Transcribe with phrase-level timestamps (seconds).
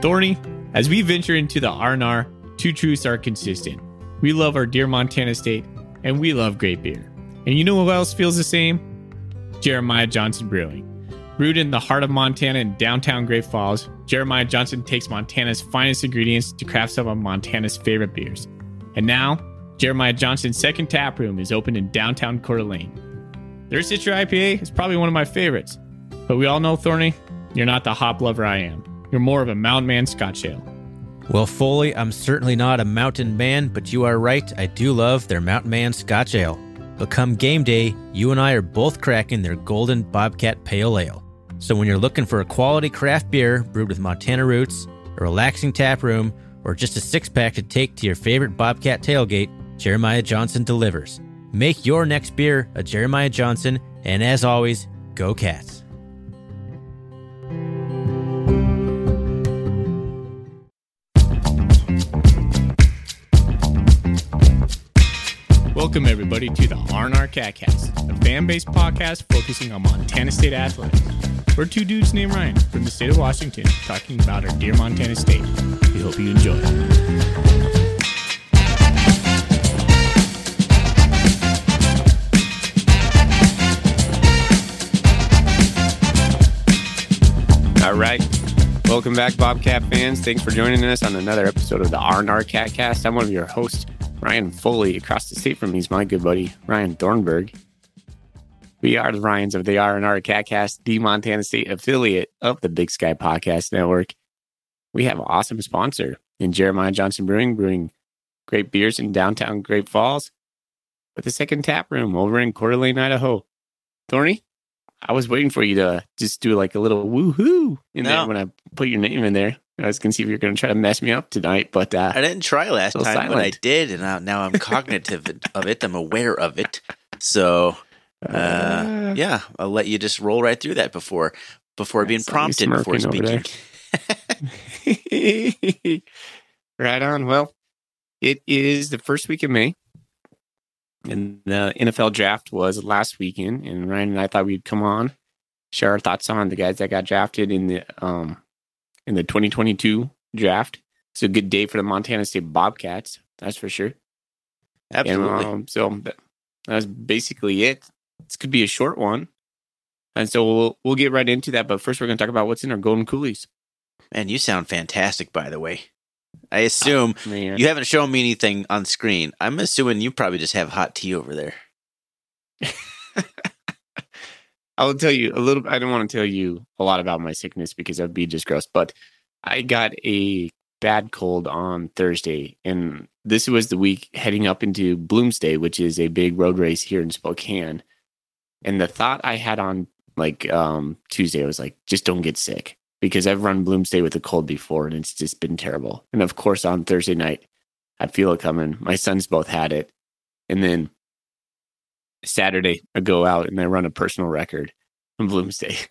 [0.00, 0.38] Thorny,
[0.74, 3.80] as we venture into the R&R, two truths are consistent.
[4.20, 5.64] We love our dear Montana state,
[6.04, 7.10] and we love great beer.
[7.46, 8.80] And you know who else feels the same?
[9.60, 10.84] Jeremiah Johnson Brewing.
[11.36, 16.04] Brewed in the heart of Montana in downtown Great Falls, Jeremiah Johnson takes Montana's finest
[16.04, 18.46] ingredients to craft some of Montana's favorite beers.
[18.94, 19.40] And now,
[19.78, 23.66] Jeremiah Johnson's second tap room is open in downtown Coeur d'Alene.
[23.68, 25.76] Their Citra IPA is probably one of my favorites.
[26.28, 27.14] But we all know, Thorny,
[27.54, 28.87] you're not the hop lover I am.
[29.10, 30.62] You're more of a Mountain Man Scotch Ale.
[31.30, 34.50] Well, Foley, I'm certainly not a mountain man, but you are right.
[34.58, 36.58] I do love their Mountain Man Scotch Ale.
[36.96, 41.24] But come game day, you and I are both cracking their Golden Bobcat Pale Ale.
[41.58, 45.72] So when you're looking for a quality craft beer brewed with Montana roots, a relaxing
[45.72, 46.32] tap room,
[46.64, 51.20] or just a six pack to take to your favorite Bobcat tailgate, Jeremiah Johnson delivers.
[51.52, 55.84] Make your next beer a Jeremiah Johnson, and as always, go Cats.
[65.88, 71.00] Welcome, everybody, to the R&R Catcast, a fan-based podcast focusing on Montana State athletics.
[71.56, 75.16] We're two dudes named Ryan from the state of Washington talking about our dear Montana
[75.16, 75.40] State.
[75.40, 76.60] We hope you enjoy.
[87.82, 88.20] All right.
[88.84, 90.20] Welcome back, Bobcat fans.
[90.20, 93.06] Thanks for joining us on another episode of the R&R Catcast.
[93.06, 93.86] I'm one of your hosts,
[94.20, 94.96] Ryan Foley.
[94.96, 97.52] Across the state from me is my good buddy, Ryan Thornburg.
[98.80, 102.90] We are the Ryans of the R&R Catcast, the Montana State affiliate of the Big
[102.90, 104.14] Sky Podcast Network.
[104.94, 107.90] We have an awesome sponsor in Jeremiah Johnson Brewing, brewing
[108.46, 110.30] great beers in downtown Great Falls
[111.16, 113.44] with a second tap room over in Coeur d'Alene, Idaho.
[114.08, 114.42] Thorny,
[115.02, 118.10] I was waiting for you to just do like a little woohoo in No.
[118.10, 118.46] there when I
[118.76, 119.58] put your name in there.
[119.78, 121.70] I was going to see if you're going to try to mess me up tonight,
[121.70, 125.24] but uh, I didn't try last time, but I did, and now, now I'm cognitive
[125.54, 125.84] of it.
[125.84, 126.80] I'm aware of it.
[127.20, 127.76] So,
[128.28, 131.32] uh, yeah, I'll let you just roll right through that before
[131.76, 133.44] before being That's how you prompted before speaking.
[136.78, 137.26] right on.
[137.26, 137.54] Well,
[138.20, 139.74] it is the first week of May.
[141.08, 143.64] And the NFL draft was last weekend.
[143.64, 145.12] And Ryan and I thought we'd come on,
[145.72, 148.42] share our thoughts on the guys that got drafted in the um
[149.08, 150.80] in the 2022 draft.
[151.12, 153.94] It's a good day for the Montana State Bobcats, that's for sure.
[154.92, 155.36] Absolutely.
[155.36, 156.16] And, um, so that,
[156.66, 157.84] that basically it.
[158.24, 159.28] This could be a short one.
[160.14, 161.66] And so we'll we'll get right into that.
[161.66, 163.46] But first we're gonna talk about what's in our golden coolies.
[164.12, 165.82] and you sound fantastic, by the way.
[166.52, 167.58] I assume Man.
[167.58, 169.32] you haven't shown me anything on screen.
[169.40, 171.54] I'm assuming you probably just have hot tea over there.
[174.78, 175.68] I will tell you a little.
[175.68, 178.46] I don't want to tell you a lot about my sickness because that'd be just
[178.46, 178.66] gross.
[178.72, 178.92] But
[179.42, 180.50] I got a
[180.80, 185.98] bad cold on Thursday, and this was the week heading up into Bloomsday, which is
[185.98, 187.82] a big road race here in Spokane.
[188.64, 192.36] And the thought I had on like um, Tuesday, I was like, just don't get
[192.36, 196.04] sick because I've run Bloomsday with a cold before, and it's just been terrible.
[196.12, 197.44] And of course, on Thursday night,
[197.98, 198.76] I feel it coming.
[198.78, 199.90] My sons both had it,
[200.48, 200.90] and then
[202.24, 204.72] Saturday, I go out and I run a personal record
[205.16, 205.88] from Bloomsday.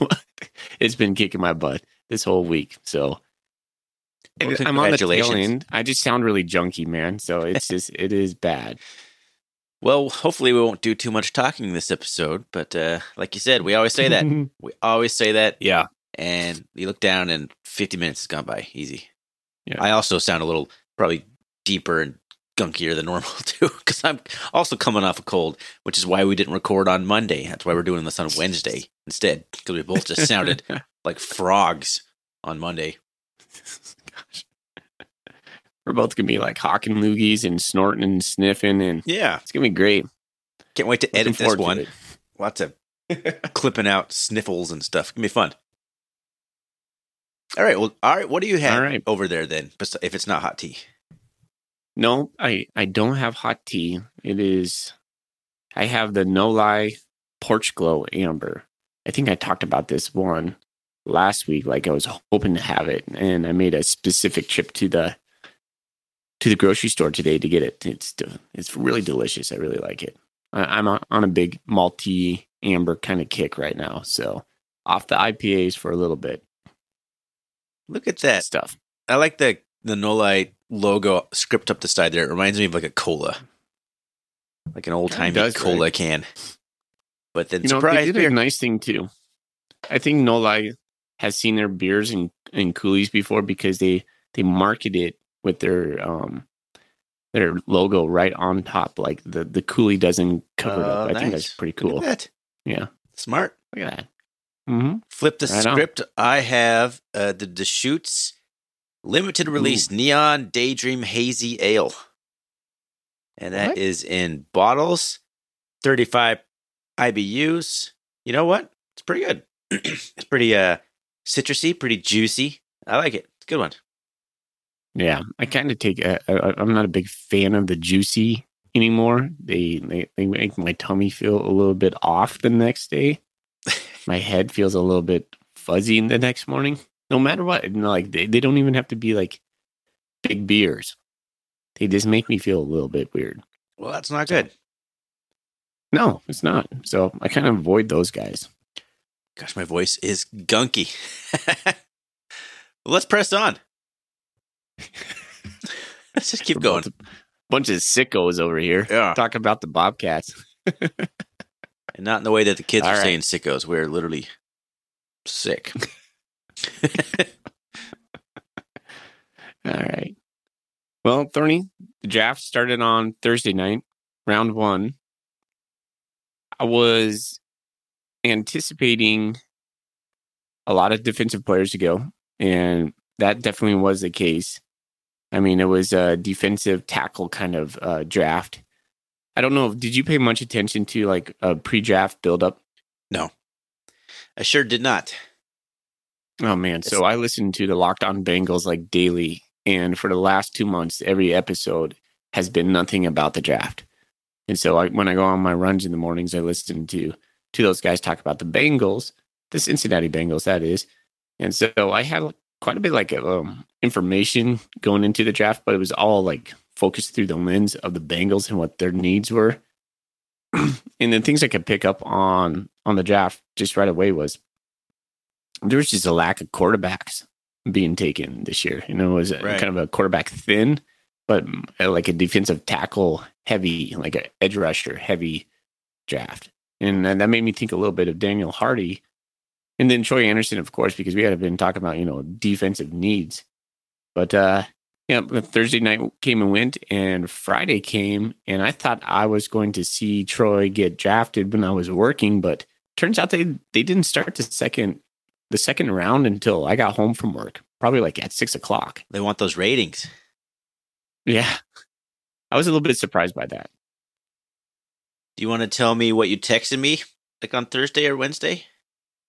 [0.80, 2.76] it's been kicking my butt this whole week.
[2.84, 3.18] So
[4.40, 5.34] Well, I'm on the tail congratulations.
[5.50, 5.66] end.
[5.70, 7.18] I just sound really junky, man.
[7.18, 8.78] So it's just, it is bad.
[9.82, 13.60] Well, hopefully we won't do too much talking this episode, but uh, like you said,
[13.60, 14.24] we always say that.
[14.60, 15.86] We always say that, yeah.
[16.14, 19.06] and you look down and 50 minutes has gone by easy.
[19.66, 19.76] Yeah.
[19.78, 21.26] I also sound a little probably
[21.66, 22.14] deeper and
[22.56, 24.20] gunkier than normal too, because I'm
[24.52, 27.46] also coming off a cold, which is why we didn't record on Monday.
[27.46, 30.62] That's why we're doing this on Wednesday instead, because we both just sounded
[31.04, 32.02] like frogs
[32.42, 32.96] on Monday.
[34.10, 34.44] Gosh.
[35.84, 39.60] We're both to be like hawking loogies and snorting and sniffing, and Yeah, it's to
[39.60, 40.06] be great.
[40.74, 41.86] can't wait to Looking edit this one.
[42.38, 42.74] Lots of
[43.54, 45.14] clipping out sniffles and stuff.
[45.14, 45.52] Gonna be fun.
[47.56, 47.78] All right.
[47.78, 48.28] Well, all right.
[48.28, 49.02] What do you have right.
[49.06, 49.70] over there then?
[50.02, 50.76] If it's not hot tea,
[51.96, 54.00] No, I I don't have hot tea.
[54.22, 54.92] It is
[55.74, 56.96] I have the No-Li
[57.40, 58.64] porch glow amber.
[59.06, 60.56] I think I talked about this one
[61.04, 61.66] last week.
[61.66, 65.16] Like I was hoping to have it, and I made a specific trip to the
[66.40, 67.86] to the grocery store today to get it.
[67.86, 68.14] It's
[68.52, 69.52] it's really delicious.
[69.52, 70.16] I really like it.
[70.52, 74.02] I, I'm on a big malty amber kind of kick right now.
[74.02, 74.44] So
[74.84, 76.44] off the IPAs for a little bit.
[77.88, 78.44] look at that.
[78.44, 78.76] Stuff.
[79.08, 82.24] I like the the Nolite logo script up the side there.
[82.24, 83.36] It reminds me of like a cola,
[84.74, 85.92] like an old timey cola right?
[85.92, 86.24] can.
[87.34, 88.28] But then You know, surprise they did beer.
[88.28, 89.08] a nice thing too.
[89.90, 90.72] I think No-Li
[91.18, 94.04] has seen their beers and and coolies before because they
[94.34, 96.46] they market it with their um
[97.32, 101.10] their logo right on top, like the the coolie doesn't cover it Oh, up.
[101.10, 101.54] I think that's nice.
[101.54, 102.04] pretty Look cool.
[102.04, 102.30] at that.
[102.64, 103.56] Yeah, Smart.
[103.74, 104.08] look at that.
[104.68, 104.96] Mm-hmm.
[105.10, 105.74] Flip the Right on.
[105.74, 106.00] script.
[106.16, 108.32] I have uh, the Deschutes
[109.06, 111.92] limited release Neon Daydream Hazy Ale.
[113.38, 113.78] And that What?
[113.78, 115.20] is in bottles,
[115.82, 116.38] 35
[116.98, 117.92] IBUs.
[118.24, 118.72] You know what?
[118.94, 119.42] It's pretty good.
[119.70, 120.78] it's pretty uh
[121.26, 122.60] citrusy, pretty juicy.
[122.86, 123.26] I like it.
[123.36, 123.72] It's a good one.
[124.94, 126.04] Yeah, I kind of take.
[126.04, 129.28] I, I'm not a big fan of the juicy anymore.
[129.44, 133.20] They, they they make my tummy feel a little bit off the next day.
[134.06, 136.78] my head feels a little bit fuzzy the next morning.
[137.10, 139.40] No matter what, and like they, they don't even have to be like
[140.22, 140.96] big beers.
[141.76, 143.42] They just make me feel a little bit weird.
[143.78, 144.50] Well, that's not good.
[145.92, 146.66] No, it's not.
[146.84, 148.48] So I kind of avoid those guys.
[149.36, 150.94] Gosh, my voice is gunky.
[151.64, 151.74] well,
[152.86, 153.58] let's press on.
[156.14, 156.84] let's just keep We're going.
[156.86, 156.92] a
[157.50, 158.86] Bunch of sickos over here.
[158.90, 159.14] Yeah.
[159.14, 160.34] Talk about the Bobcats.
[161.96, 163.02] And not in the way that the kids All are right.
[163.02, 163.64] saying sickos.
[163.64, 164.26] We're literally
[165.24, 165.72] sick.
[169.64, 170.16] All right.
[171.04, 171.68] Well, Thorny,
[172.02, 173.82] the draft started on Thursday night,
[174.26, 174.94] round one.
[176.58, 177.40] I was
[178.24, 179.36] anticipating
[180.66, 182.06] a lot of defensive players to go,
[182.40, 184.60] and that definitely was the case.
[185.32, 188.62] I mean, it was a defensive tackle kind of uh, draft.
[189.36, 189.74] I don't know.
[189.74, 192.60] Did you pay much attention to like a pre-draft buildup?
[193.10, 193.30] No,
[194.36, 195.14] I sure did not.
[196.42, 200.16] Oh man, so I listened to the Locked On Bengals like daily, and for the
[200.16, 201.96] last two months, every episode
[202.34, 203.84] has been nothing about the draft.
[204.48, 207.14] And so I, when I go on my runs in the mornings, I listen to
[207.54, 209.12] to those guys talk about the Bengals,
[209.50, 210.86] the Cincinnati Bengals, that is.
[211.38, 215.74] And so I had quite a bit like um, information going into the draft, but
[215.74, 219.30] it was all like focused through the lens of the Bengals and what their needs
[219.30, 219.58] were.
[220.52, 224.38] and then things I could pick up on on the draft just right away was
[225.62, 227.24] there was just a lack of quarterbacks
[227.70, 228.84] being taken this year.
[228.88, 229.58] You know, it was a- Right.
[229.60, 230.80] kind of a quarterback thin,
[231.26, 231.44] but
[231.80, 235.46] uh, like a defensive tackle heavy, like an edge rusher heavy
[236.06, 236.50] draft.
[236.80, 239.02] And that made me think a little bit of Daniel Hardy.
[239.78, 242.92] And then Troy Andersen, of course, because we had been talking about, you know, defensive
[242.92, 243.44] needs.
[244.14, 244.64] But uh
[245.08, 249.70] yeah, Thursday night came and went, and Friday came, and I thought I was going
[249.72, 252.66] to see Troy get drafted when I was working, but
[252.96, 254.98] turns out they they didn't start the second
[255.50, 259.04] the second round until I got home from work, probably like at six o'clock.
[259.10, 260.06] They want those ratings.
[261.24, 261.56] Yeah,
[262.50, 263.70] I was a little bit surprised by that.
[265.36, 267.02] Do you want to tell me what you texted me
[267.42, 268.64] like on Thursday or Wednesday?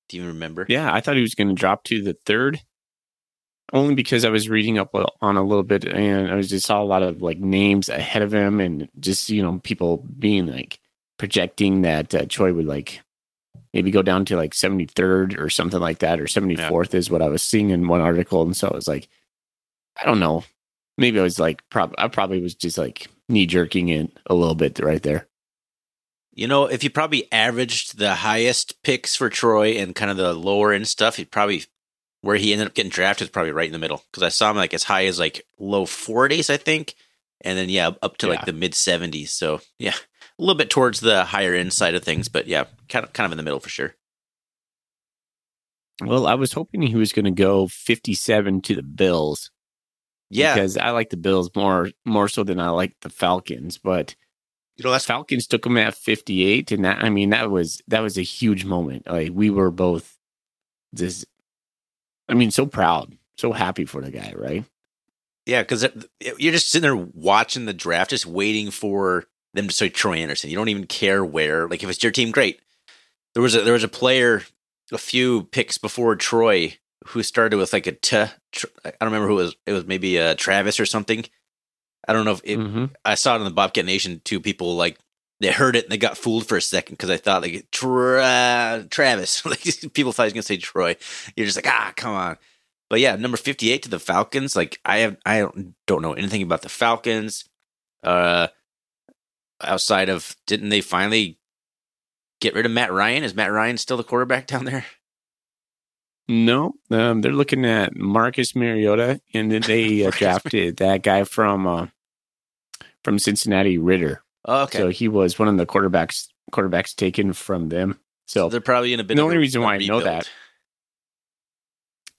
[0.10, 0.66] Do you remember?
[0.70, 2.62] Yeah, I thought he was going to drop to the third,
[3.74, 6.82] only because I was reading up on a little bit, and I was just saw
[6.82, 10.80] a lot of like names ahead of him, and just you know people being like
[11.18, 13.02] projecting that uh, Troy would like
[13.78, 17.12] maybe go down to like seventy third or something like that, or seventy fourth is
[17.12, 19.08] what I was seeing in one article, and so I was like,
[19.96, 20.44] I don't know,
[20.98, 24.56] maybe I was like, prob- I probably was just like knee jerking it a little
[24.56, 25.28] bit right there.
[26.34, 30.34] You know, if you probably averaged the highest picks for Troy and kind of the
[30.34, 31.66] lower end stuff, he probably
[32.22, 34.04] where he ended up getting drafted is probably right in the middle.
[34.12, 36.96] Because I saw him like as high as like low forties, I think,
[37.42, 38.34] and then yeah, up to Yeah.
[38.34, 39.32] like the mid seventies.
[39.32, 39.94] So yeah,
[40.40, 43.26] a little bit towards the higher end side of things, but yeah, kind of kind
[43.26, 43.96] of in the middle for sure.
[46.04, 49.50] Well, I was hoping he was going to go fifty seven to the Bills.
[50.30, 53.78] Yeah, because I like the Bills more more so than I like the Falcons.
[53.78, 54.16] But
[54.76, 58.02] you know that's Falcons took him at 58, and that I mean that was that
[58.02, 59.08] was a huge moment.
[59.08, 60.18] Like we were both
[60.94, 61.26] just,
[62.30, 64.66] I mean, so proud, so happy for the guy, right?
[65.46, 65.88] Yeah, because
[66.20, 69.26] you're just sitting there watching the draft, just waiting for
[69.58, 70.50] them to say Troy Andersen.
[70.50, 71.68] You don't even care where.
[71.68, 72.60] Like if it's your team, great.
[73.34, 74.44] There was a there was a player
[74.92, 78.18] a few picks before Troy who started with like a T.
[78.18, 78.30] I
[78.84, 79.56] don't remember who it was.
[79.66, 81.26] It was maybe a Travis or something.
[82.08, 82.92] I don't know if it, Mhm.
[83.04, 84.22] I saw it on the Bobcat Nation.
[84.24, 84.98] Two people like
[85.40, 88.88] they heard it and they got fooled for a second because I thought like Tra-
[88.90, 89.46] Travis.
[89.46, 89.62] like
[89.94, 90.96] people thought he was gonna say Troy.
[91.36, 92.38] You're just like ah, come on.
[92.90, 94.56] But yeah, number fifty eight to the Falcons.
[94.56, 95.46] Like I have, I
[95.86, 97.44] don't know anything about the Falcons.
[98.04, 98.48] Uh,
[99.62, 101.38] outside of didn't they finally
[102.42, 103.24] get rid of Matt Ryan?
[103.24, 104.86] Is Matt Ryan still the quarterback down there?
[106.30, 111.66] No, um, they're looking at Marcus Mariota, and then they uh, drafted that guy from
[111.66, 111.88] uh,
[113.04, 114.22] from Cincinnati, Ridder.
[114.46, 118.00] Oh, okay, So he was one of the quarterbacks quarterbacks taken from them.
[118.26, 119.16] so So they're probably in a bit.
[119.16, 120.30] the of only a- reason why I know that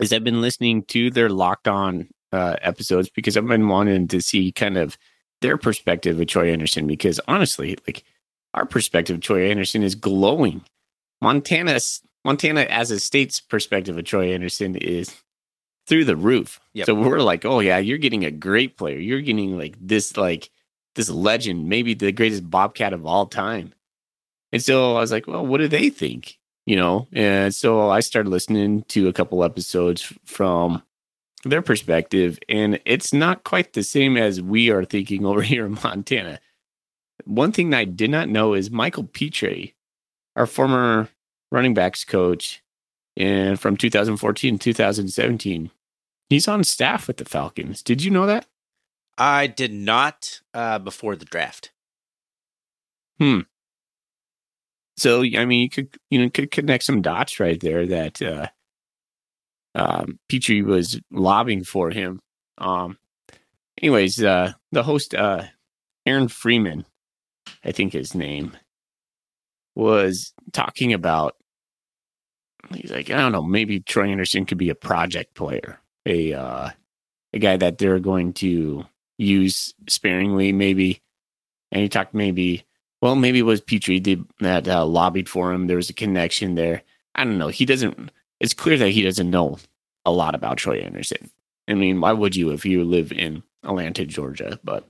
[0.01, 4.21] is I've been listening to their locked on uh, episodes because I've been wanting to
[4.23, 4.97] see kind of
[5.41, 8.05] their perspective of Troy Andersen because honestly, like
[8.55, 10.63] our perspective of Troy Andersen is glowing.
[11.21, 15.15] Montana's Montana as a state's perspective of Troy Andersen is
[15.87, 16.61] through the roof.
[16.75, 16.87] Yep.
[16.87, 18.99] So we're like, oh yeah, you're getting a great player.
[18.99, 20.51] You're getting like this like
[20.95, 23.73] this legend, maybe the greatest Bobcat of all time.
[24.53, 26.39] And so I was like, well, what do they think?
[26.67, 30.83] You know, and so I started listening to a couple episodes from
[31.45, 35.79] their perspective, and it's not quite the same as we are thinking over here in
[35.83, 36.41] Montana.
[37.25, 39.73] One thing that I did not know is Michael Pitre,
[40.37, 41.09] our former
[41.51, 42.63] running backs coach,
[43.17, 45.71] and from 2014 to 2017,
[46.29, 47.83] he's on staff with the Falcons.
[47.83, 48.47] Did you know that?
[49.19, 51.73] I did not uh, before the draft.
[53.19, 53.41] Hmm.
[54.97, 58.49] So I mean, you could you know could connect some dots right there that uh,
[59.75, 62.21] um, Pitre was lobbying for him.
[62.59, 62.99] Um,
[63.81, 65.45] anyways, uh, the host uh,
[66.07, 66.85] Aaron Freeman,
[67.65, 68.57] I think his name,
[69.75, 71.37] was talking about.
[72.75, 76.71] He's like, I don't know, maybe Troy Andersen could be a project player, a uh,
[77.33, 78.85] a guy that they're going to
[79.17, 81.01] use sparingly, maybe.
[81.71, 82.65] And he talked maybe
[83.01, 84.01] well, maybe it was Pitre
[84.41, 85.67] that uh, lobbied for him.
[85.67, 86.83] There was a connection there.
[87.15, 87.49] I don't know.
[87.49, 88.11] He doesn't.
[88.41, 89.59] It's clear that he doesn't know
[90.05, 91.31] a lot about Troy Andersen.
[91.69, 94.59] I mean, why would you if you live in Atlanta, Georgia?
[94.65, 94.89] But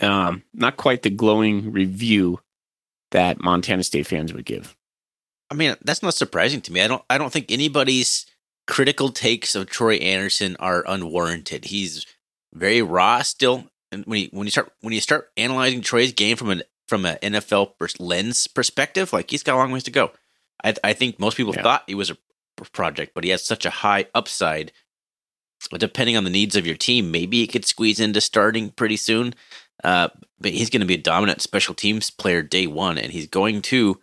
[0.00, 2.40] um, not quite the glowing review
[3.10, 4.76] that Montana State fans would give.
[5.50, 6.80] I mean, that's not surprising to me.
[6.80, 7.04] I don't.
[7.10, 8.26] I don't think anybody's
[8.66, 11.66] critical takes of Troy Andersen are unwarranted.
[11.66, 12.06] He's
[12.54, 13.64] very raw still.
[13.90, 17.04] And when you when you start when you start analyzing Troy's game from an from
[17.04, 20.12] an NFL lens perspective, like he's got a long ways to go.
[20.64, 21.62] I I think most people Yeah.
[21.62, 22.16] thought he was a
[22.72, 24.72] project, but he has such a high upside.
[25.78, 29.34] Depending on the needs of your team, maybe he could squeeze into starting pretty soon.
[29.84, 30.08] Uh,
[30.40, 33.62] but he's going to be a dominant special teams player day one, and he's going
[33.62, 34.00] to